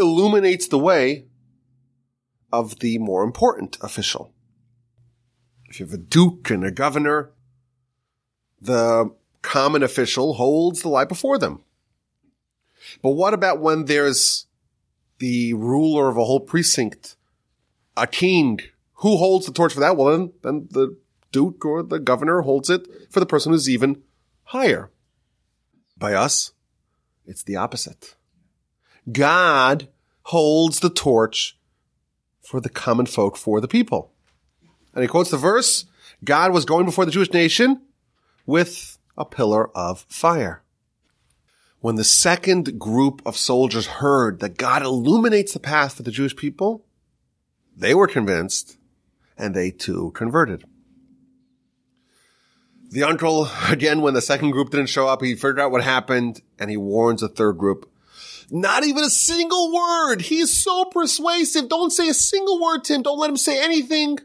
[0.00, 1.26] illuminates the way
[2.52, 4.32] of the more important official.
[5.66, 7.30] If you have a duke and a governor,
[8.60, 11.62] the common official holds the light before them.
[13.02, 14.46] But what about when there's
[15.18, 17.16] the ruler of a whole precinct,
[17.96, 18.60] a king,
[18.94, 19.96] who holds the torch for that?
[19.96, 20.96] Well, then, then the
[21.32, 24.02] duke or the governor holds it for the person who's even
[24.44, 24.90] higher.
[25.96, 26.52] By us,
[27.26, 28.16] it's the opposite.
[29.10, 29.88] God
[30.24, 31.58] holds the torch
[32.40, 34.12] for the common folk, for the people.
[34.94, 35.86] And he quotes the verse,
[36.24, 37.82] God was going before the Jewish nation
[38.46, 40.62] with a pillar of fire.
[41.80, 46.36] When the second group of soldiers heard that God illuminates the path for the Jewish
[46.36, 46.84] people,
[47.76, 48.76] they were convinced
[49.38, 50.64] and they too converted.
[52.90, 56.42] The uncle, again, when the second group didn't show up, he figured out what happened
[56.58, 57.89] and he warns the third group.
[58.50, 60.22] Not even a single word.
[60.22, 61.68] He's so persuasive.
[61.68, 63.02] Don't say a single word to him.
[63.02, 64.18] Don't let him say anything.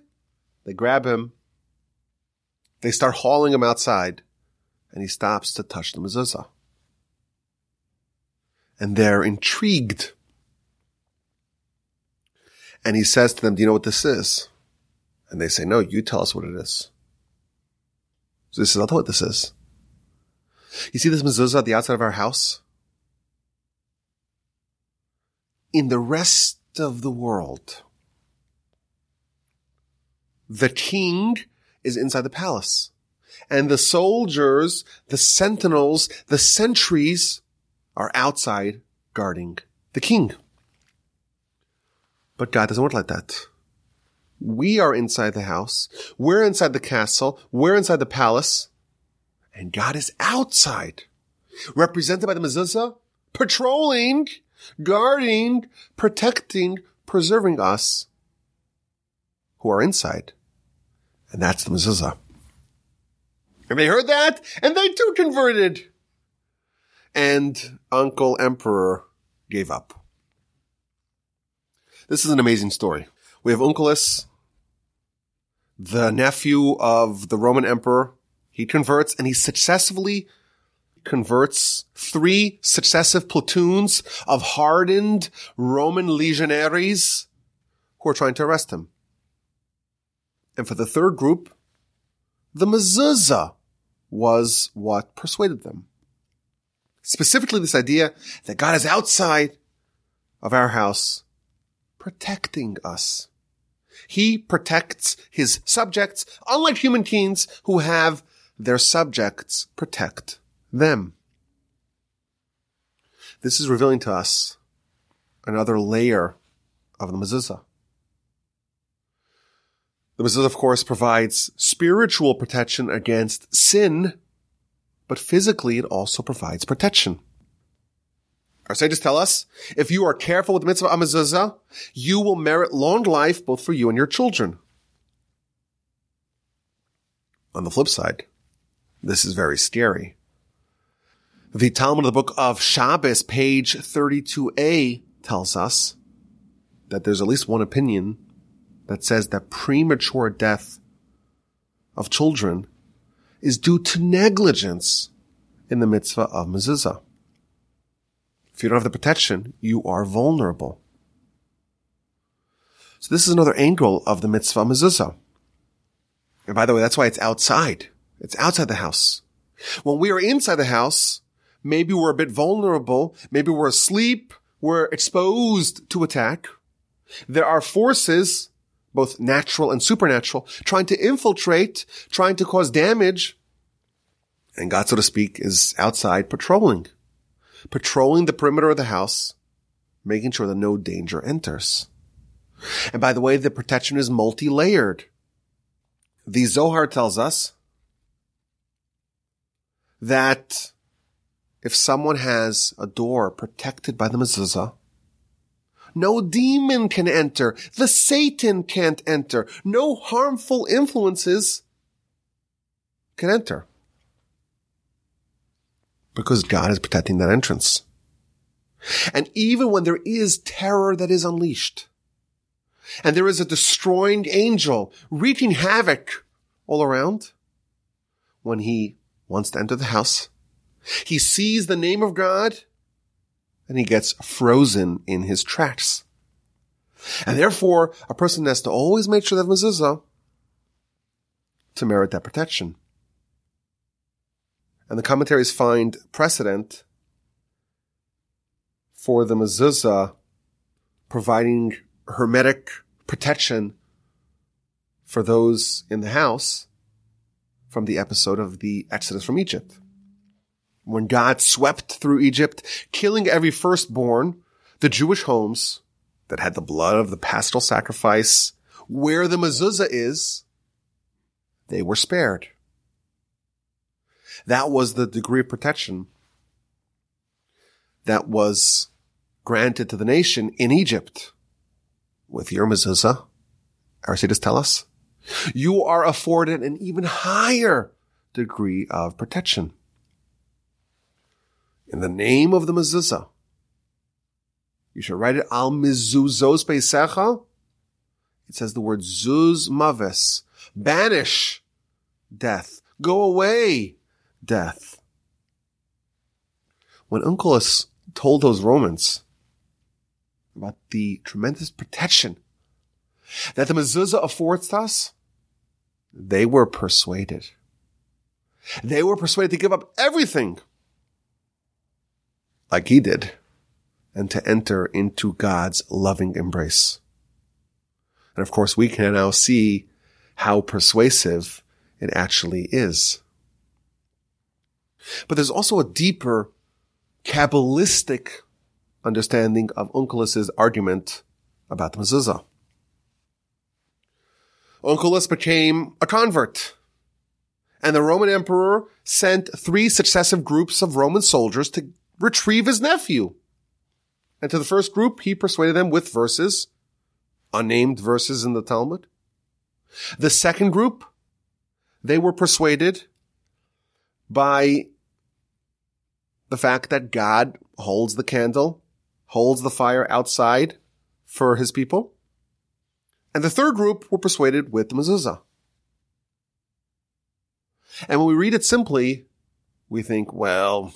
[0.66, 1.34] They grab him.
[2.82, 4.24] They start hauling him outside
[4.92, 6.48] and he stops to touch the mezuzah.
[8.80, 10.14] And they're intrigued.
[12.84, 14.50] And he says to them, do you know what this is?
[15.30, 16.90] And they say, no, you tell us what it is.
[18.52, 19.54] So this is not what this is.
[20.94, 22.62] You see this mezuzah at the outside of our house?
[25.76, 27.84] In the rest of the world,
[30.50, 31.36] the king
[31.84, 32.92] is inside the palace.
[33.50, 37.42] And the soldiers, the sentinels, the sentries
[37.98, 38.80] are outside
[39.14, 39.58] guarding
[39.92, 40.32] the king.
[42.38, 43.36] But God doesn't work like that.
[44.40, 45.90] We are inside the house.
[46.18, 47.38] We're inside the castle.
[47.52, 48.70] We're inside the palace.
[49.54, 51.04] And God is outside,
[51.76, 52.96] represented by the mezuzah,
[53.34, 54.30] patrolling,
[54.82, 58.08] guarding, protecting, preserving us
[59.60, 60.34] who are inside.
[61.32, 62.18] And that's the mezuzah.
[63.70, 65.84] And they heard that and they too converted.
[67.14, 69.06] And Uncle Emperor
[69.50, 70.06] gave up.
[72.08, 73.08] This is an amazing story.
[73.44, 74.26] We have Onkelos,
[75.78, 78.14] the nephew of the Roman emperor.
[78.52, 80.28] He converts and he successfully
[81.06, 87.28] converts three successive platoons of hardened Roman legionaries
[88.02, 88.90] who are trying to arrest him.
[90.58, 91.54] And for the third group,
[92.54, 93.54] the mezuzah
[94.10, 95.86] was what persuaded them.
[97.02, 98.14] Specifically this idea
[98.46, 99.58] that God is outside
[100.42, 101.24] of our house
[102.00, 103.28] protecting us.
[104.08, 108.24] He protects his subjects, unlike human beings who have
[108.58, 110.40] their subjects protect
[110.80, 111.14] them.
[113.42, 114.58] This is revealing to us
[115.46, 116.36] another layer
[117.00, 117.62] of the mezuzah.
[120.18, 124.14] The mezuzah, of course, provides spiritual protection against sin,
[125.08, 127.20] but physically it also provides protection.
[128.68, 129.46] Our sages tell us,
[129.78, 131.56] if you are careful with the mitzvah amazuzah,
[131.94, 134.58] you will merit long life both for you and your children.
[137.54, 138.26] On the flip side,
[139.04, 140.18] this is very scary.
[141.56, 145.96] The Talmud of the book of Shabbos, page 32a, tells us
[146.90, 148.18] that there's at least one opinion
[148.88, 150.80] that says that premature death
[151.96, 152.68] of children
[153.40, 155.12] is due to negligence
[155.70, 157.00] in the mitzvah of mezuzah.
[158.54, 160.82] If you don't have the protection, you are vulnerable.
[163.00, 165.16] So this is another angle of the mitzvah mezuzah.
[166.48, 167.88] And by the way, that's why it's outside.
[168.20, 169.22] It's outside the house.
[169.84, 171.22] When we are inside the house,
[171.66, 173.16] maybe we're a bit vulnerable.
[173.32, 174.34] Maybe we're asleep.
[174.62, 176.48] We're exposed to attack.
[177.28, 178.50] There are forces
[178.94, 183.38] both natural and supernatural, trying to infiltrate, trying to cause damage.
[184.56, 186.88] And God, so to speak, is outside patrolling,
[187.70, 189.34] patrolling the perimeter of the house,
[190.06, 191.88] making sure that no danger enters.
[192.94, 195.04] And by the way, the protection is multi-layered.
[196.26, 197.52] The Zohar tells us
[200.02, 200.72] that
[201.66, 204.74] if someone has a door protected by the mezuzah,
[205.96, 207.58] no demon can enter.
[207.76, 209.48] The Satan can't enter.
[209.64, 211.64] No harmful influences
[213.18, 213.66] can enter.
[216.14, 217.82] Because God is protecting that entrance.
[219.12, 221.88] And even when there is terror that is unleashed,
[223.04, 226.26] and there is a destroying angel wreaking havoc
[226.68, 227.32] all around,
[228.44, 228.98] when he
[229.28, 230.30] wants to enter the house,
[231.06, 232.60] he sees the name of God
[233.68, 236.04] and he gets frozen in his tracks.
[237.26, 240.02] And therefore, a person has to always make sure have mezuzah
[241.76, 242.76] to merit that protection.
[244.90, 246.84] And the commentaries find precedent
[248.94, 250.16] for the mezuzah
[251.10, 251.78] providing
[252.08, 252.70] hermetic
[253.08, 253.74] protection
[255.04, 256.68] for those in the house
[257.68, 259.80] from the episode of the Exodus from Egypt
[260.86, 264.42] when God swept through Egypt, killing every firstborn,
[264.80, 265.82] the Jewish homes
[266.28, 268.54] that had the blood of the paschal sacrifice,
[268.88, 270.44] where the mezuzah is,
[271.68, 272.48] they were spared.
[274.46, 276.08] That was the degree of protection
[278.06, 278.90] that was
[279.44, 281.32] granted to the nation in Egypt.
[282.28, 283.26] With your mezuzah,
[284.16, 284.86] sages tell us,
[285.56, 287.92] you are afforded an even higher
[288.34, 289.74] degree of protection
[291.88, 293.28] in the name of the mezuzah.
[294.94, 297.44] You should write it al mezuzos beisecha.
[298.48, 300.44] It says the word zuz maves,
[300.76, 301.64] banish
[302.36, 303.96] death, go away
[304.44, 305.02] death.
[307.10, 309.24] When Onkelos told those Romans
[310.56, 312.38] about the tremendous protection
[313.56, 315.14] that the mezuzah affords us,
[316.14, 317.50] they were persuaded.
[318.84, 320.60] They were persuaded to give up everything
[322.72, 323.32] like he did
[324.14, 327.00] and to enter into God's loving embrace.
[328.36, 329.88] And of course, we can now see
[330.36, 331.64] how persuasive
[332.00, 333.22] it actually is.
[335.28, 336.52] But there's also a deeper
[337.24, 338.30] Kabbalistic
[339.04, 341.24] understanding of Onkelos' argument
[341.70, 342.44] about the mezuzah.
[344.84, 346.76] Onkelos became a convert,
[347.82, 351.90] and the Roman emperor sent three successive groups of Roman soldiers to
[352.20, 353.36] retrieve his nephew.
[354.42, 356.68] And to the first group, he persuaded them with verses,
[357.54, 359.08] unnamed verses in the Talmud.
[360.20, 361.06] The second group,
[362.04, 363.06] they were persuaded
[364.30, 364.88] by
[366.50, 368.84] the fact that God holds the candle,
[369.28, 370.78] holds the fire outside
[371.26, 372.14] for his people.
[373.34, 375.42] And the third group were persuaded with the mezuzah.
[378.08, 379.26] And when we read it simply,
[379.90, 380.94] we think, well,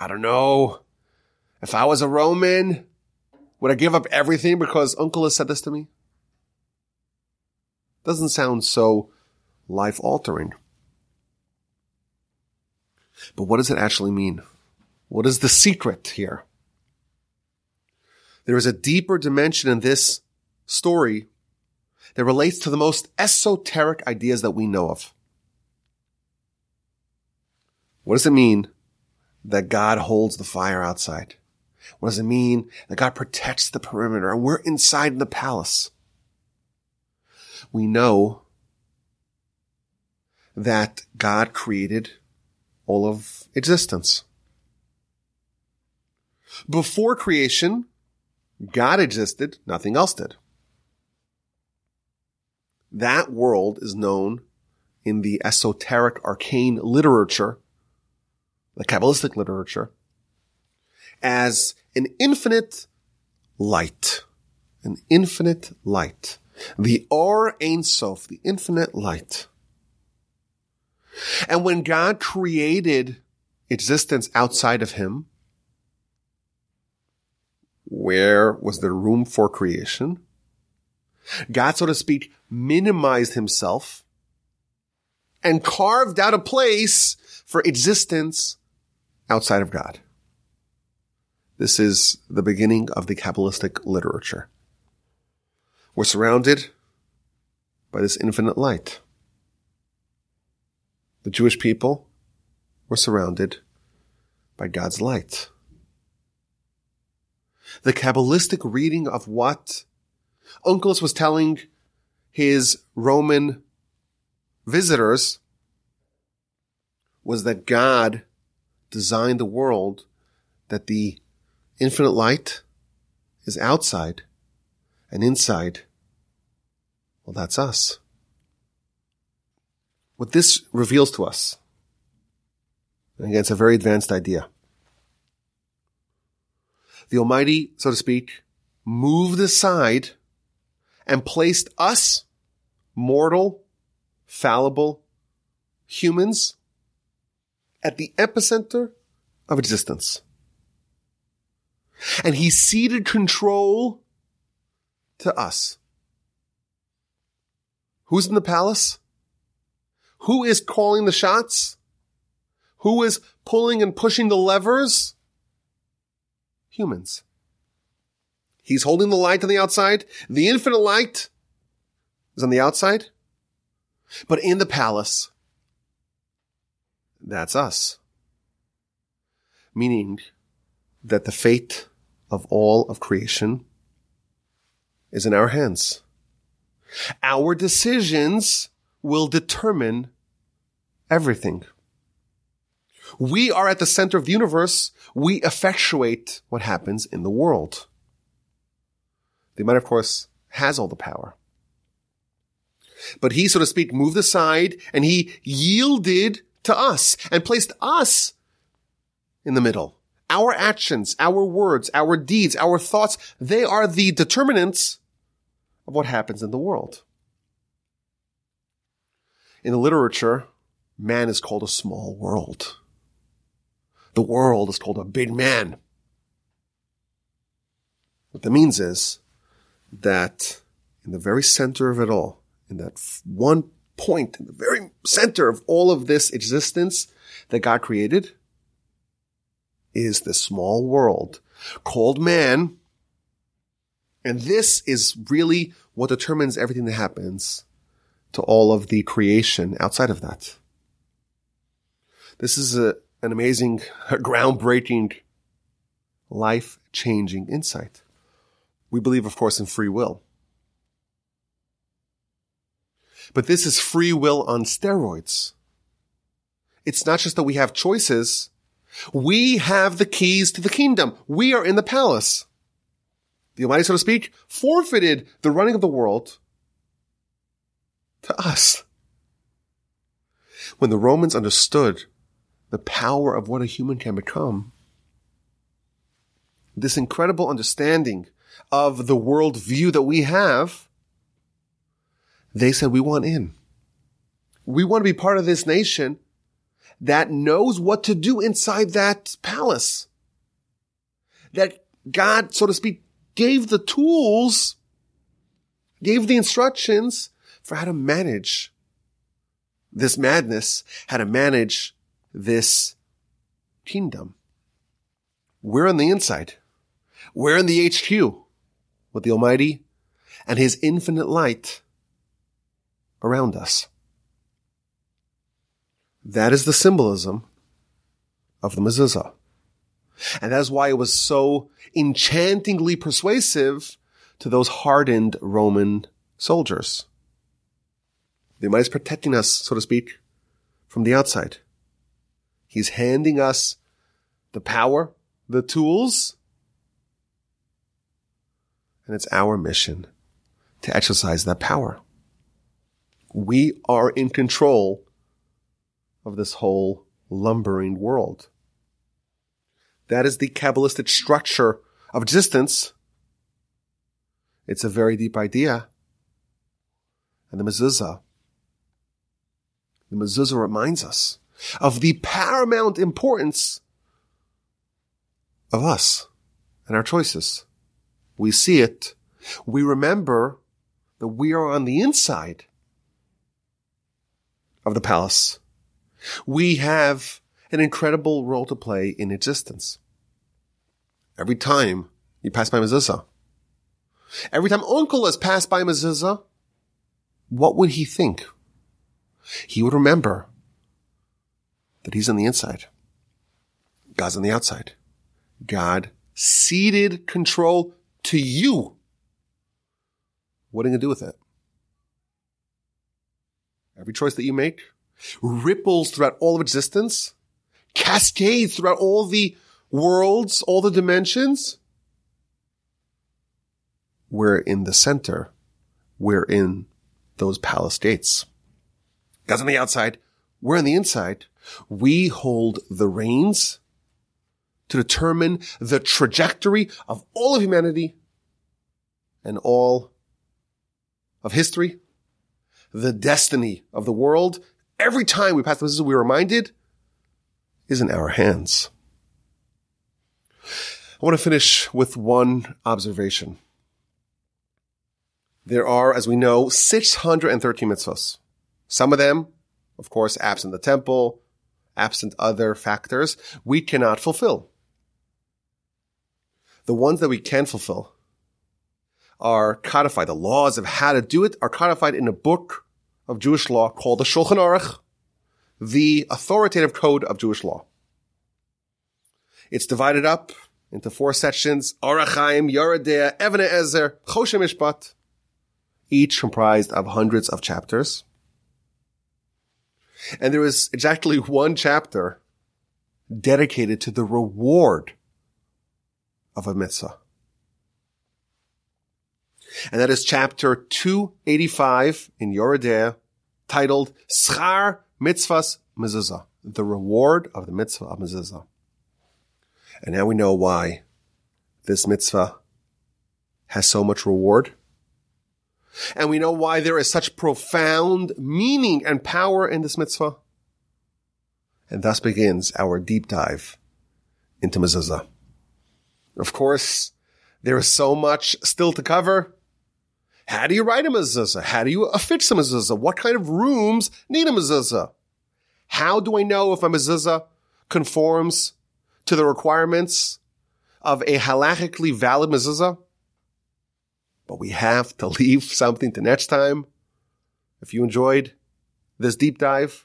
[0.00, 0.80] I don't know.
[1.62, 2.86] If I was a Roman,
[3.60, 5.88] would I give up everything because Onkelos said this to me?
[8.04, 9.10] Doesn't sound so
[9.68, 10.54] life altering.
[13.36, 14.40] But what does it actually mean?
[15.08, 16.44] What is the secret here?
[18.46, 20.22] There is a deeper dimension in this
[20.64, 21.28] story
[22.14, 25.12] that relates to the most esoteric ideas that we know of.
[28.04, 28.68] What does it mean
[29.44, 31.34] that God holds the fire outside?
[31.98, 35.90] What does it mean that God protects the perimeter and we're inside the palace?
[37.72, 38.42] We know
[40.56, 42.12] that God created
[42.86, 44.24] all of existence.
[46.68, 47.86] Before creation,
[48.72, 50.36] God existed, nothing else did.
[52.92, 54.40] That world is known
[55.04, 57.58] in the esoteric arcane literature
[58.80, 59.90] the Kabbalistic literature,
[61.22, 62.86] as an infinite
[63.58, 64.22] light.
[64.82, 66.38] An infinite light.
[66.78, 69.48] The Or Ein Sof, the infinite light.
[71.46, 73.18] And when God created
[73.68, 75.26] existence outside of him,
[77.84, 80.20] where was there room for creation?
[81.52, 84.04] God, so to speak, minimized himself
[85.42, 88.56] and carved out a place for existence
[89.30, 90.00] outside of God.
[91.56, 94.48] This is the beginning of the Kabbalistic literature.
[95.94, 96.70] We're surrounded
[97.92, 99.00] by this infinite light.
[101.22, 102.08] The Jewish people
[102.88, 103.58] were surrounded
[104.56, 105.48] by God's light.
[107.82, 109.84] The Kabbalistic reading of what
[110.64, 111.60] Onkelos was telling
[112.30, 113.62] his Roman
[114.66, 115.38] visitors
[117.22, 118.22] was that God
[118.90, 120.04] designed the world
[120.68, 121.18] that the
[121.78, 122.62] infinite light
[123.44, 124.22] is outside
[125.10, 125.80] and inside.
[127.24, 127.98] Well, that's us.
[130.16, 131.56] What this reveals to us,
[133.16, 134.48] and again, it's a very advanced idea.
[137.08, 138.42] The Almighty, so to speak,
[138.84, 140.10] moved aside
[141.06, 142.24] and placed us,
[142.94, 143.62] mortal,
[144.26, 145.02] fallible
[145.86, 146.54] humans,
[147.82, 148.90] at the epicenter
[149.48, 150.22] of existence.
[152.24, 154.02] And he ceded control
[155.18, 155.78] to us.
[158.04, 158.98] Who's in the palace?
[160.20, 161.76] Who is calling the shots?
[162.78, 165.14] Who is pulling and pushing the levers?
[166.70, 167.22] Humans.
[168.62, 170.04] He's holding the light on the outside.
[170.28, 171.28] The infinite light
[172.36, 173.06] is on the outside.
[174.28, 175.30] But in the palace,
[177.30, 177.98] that's us.
[179.74, 180.20] Meaning
[181.02, 181.88] that the fate
[182.30, 183.64] of all of creation
[185.12, 186.02] is in our hands.
[187.22, 188.68] Our decisions
[189.02, 190.10] will determine
[191.08, 191.64] everything.
[193.18, 194.92] We are at the center of the universe.
[195.14, 197.86] We effectuate what happens in the world.
[199.56, 201.34] The Almighty, of course, has all the power.
[203.20, 208.34] But he, so to speak, moved aside and he yielded to us and placed us
[209.44, 209.96] in the middle.
[210.28, 214.98] Our actions, our words, our deeds, our thoughts, they are the determinants
[215.88, 217.02] of what happens in the world.
[219.64, 220.46] In the literature,
[220.98, 222.76] man is called a small world.
[224.14, 225.76] The world is called a big man.
[228.30, 229.18] What that means is
[229.92, 230.60] that
[231.04, 233.70] in the very center of it all, in that one
[234.00, 237.06] point, in the very center of all of this existence
[237.50, 238.32] that God created,
[239.92, 241.40] is the small world
[241.84, 242.76] called man.
[244.24, 247.64] And this is really what determines everything that happens
[248.32, 250.56] to all of the creation outside of that.
[252.38, 255.12] This is a, an amazing, groundbreaking,
[256.30, 258.02] life changing insight.
[258.90, 260.22] We believe, of course, in free will.
[263.32, 265.52] But this is free will on steroids.
[266.84, 268.50] It's not just that we have choices,
[269.12, 271.14] we have the keys to the kingdom.
[271.28, 272.46] We are in the palace.
[273.56, 276.38] The Almighty, so to speak, forfeited the running of the world
[278.22, 278.84] to us.
[280.78, 282.04] When the Romans understood
[282.70, 284.72] the power of what a human can become,
[286.76, 288.26] this incredible understanding
[288.72, 290.88] of the world view that we have,
[292.54, 293.54] they said, we want in.
[294.66, 296.18] We want to be part of this nation
[297.00, 300.08] that knows what to do inside that palace.
[301.52, 303.02] That God, so to speak,
[303.34, 304.76] gave the tools,
[306.02, 307.30] gave the instructions
[307.62, 308.72] for how to manage
[309.92, 311.96] this madness, how to manage
[312.32, 312.94] this
[313.84, 314.34] kingdom.
[315.62, 316.54] We're on the inside.
[317.34, 318.34] We're in the HQ
[319.12, 319.82] with the Almighty
[320.46, 321.82] and His infinite light
[323.22, 323.88] around us.
[326.24, 327.44] That is the symbolism
[328.62, 329.32] of the mezuzah.
[330.42, 333.96] And that is why it was so enchantingly persuasive
[334.38, 336.06] to those hardened Roman
[336.36, 337.06] soldiers.
[338.58, 340.18] The Almighty is protecting us, so to speak,
[340.86, 341.58] from the outside.
[342.66, 343.76] He's handing us
[344.52, 345.12] the power,
[345.48, 346.36] the tools,
[349.06, 350.06] and it's our mission
[350.82, 352.00] to exercise that power.
[353.32, 355.04] We are in control
[356.24, 358.48] of this whole lumbering world.
[360.08, 361.80] That is the Kabbalistic structure
[362.12, 362.92] of existence.
[364.66, 365.88] It's a very deep idea.
[367.50, 368.20] And the mezuzah,
[370.10, 371.38] the mezuzah reminds us
[371.80, 373.80] of the paramount importance
[375.72, 376.26] of us
[376.86, 377.64] and our choices.
[378.36, 379.14] We see it.
[379.66, 380.58] We remember
[381.18, 382.64] that we are on the inside
[384.84, 385.58] of the palace
[386.46, 387.40] we have
[387.72, 389.98] an incredible role to play in existence.
[391.38, 392.10] Every time
[392.42, 393.24] you pass by mezuzah,
[394.52, 396.42] Every time Onkelos passed by mezuzah,
[397.48, 398.46] what would he think?
[399.66, 400.46] He would remember
[402.04, 402.84] that he's on the inside.
[404.16, 404.92] God's on the outside.
[405.66, 408.96] God ceded control to you.
[410.70, 411.36] What are you going to do with it?
[414.00, 414.80] Every choice that you make
[415.42, 417.34] ripples throughout all of existence,
[417.94, 419.56] cascades throughout all the
[419.90, 421.78] worlds, all the dimensions.
[424.30, 425.50] We're in the center.
[426.18, 426.86] We're in
[427.36, 428.46] those palace gates.
[429.46, 430.18] God's on the outside.
[430.62, 431.46] We're on the inside.
[431.88, 433.80] We hold the reins
[434.88, 438.16] to determine the trajectory of all of humanity
[439.44, 440.12] and all
[441.42, 441.98] of history,
[442.92, 444.64] the destiny of the world.
[444.98, 446.72] Every time we pass the this, we're reminded
[447.88, 448.90] is in our hands.
[450.64, 453.58] I want to finish with one observation.
[455.66, 458.38] There are, as we know, 613 mitzvahs.
[458.88, 459.48] Some of them,
[459.98, 461.40] of course, absent the temple,
[461.96, 464.70] absent other factors, we cannot fulfill.
[466.86, 468.14] The ones that we can fulfill
[469.40, 470.28] are codified.
[470.28, 472.84] The laws of how to do it are codified in a book
[473.28, 474.98] of Jewish law called the Shulchan Aruch,
[475.80, 477.84] the authoritative code of Jewish law.
[479.70, 480.52] It's divided up
[480.92, 485.14] into four sections, Orach Chaim, Yoreh De'ah, Even HaEzer, Choshen Mishpat,
[486.10, 488.24] each comprised of hundreds of chapters.
[490.40, 492.40] And there is exactly one chapter
[493.40, 495.12] dedicated to the reward
[496.56, 497.16] of a mitzvah.
[499.92, 503.16] And that is chapter 285 in Yoreh De'ah,
[503.68, 508.66] titled Schar Mitzvahs Mezuzah, the reward of the mitzvah of mezuzah.
[510.02, 511.02] And now we know why
[511.84, 512.56] this mitzvah
[513.66, 514.72] has so much reward.
[516.16, 520.36] And we know why there is such profound meaning and power in this mitzvah.
[521.88, 523.76] And thus begins our deep dive
[524.62, 525.26] into mezuzah.
[526.36, 527.12] Of course,
[527.62, 529.54] there is so much still to cover.
[530.50, 531.62] How do you write a mezuzah?
[531.62, 532.98] How do you affix a mezuzah?
[532.98, 535.12] What kind of rooms need a mezuzah?
[535.86, 537.44] How do I know if a mezuzah
[537.88, 538.72] conforms
[539.26, 540.40] to the requirements
[541.02, 542.98] of a halachically valid mezuzah?
[544.48, 546.86] But we have to leave something to next time.
[547.80, 548.52] If you enjoyed
[549.20, 550.04] this deep dive,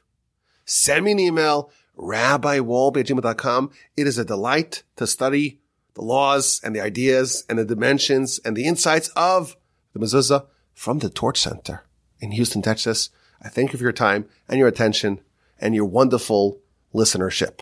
[0.64, 5.62] send me an email, rabbiwolbe It is a delight to study
[5.96, 9.58] the laws and the ideas and the dimensions and the insights of
[9.96, 11.86] the mezuzah from the Torch Center
[12.20, 13.10] in Houston, Texas.
[13.42, 15.22] I thank you for your time and your attention
[15.60, 16.60] and your wonderful
[16.94, 17.62] listenership.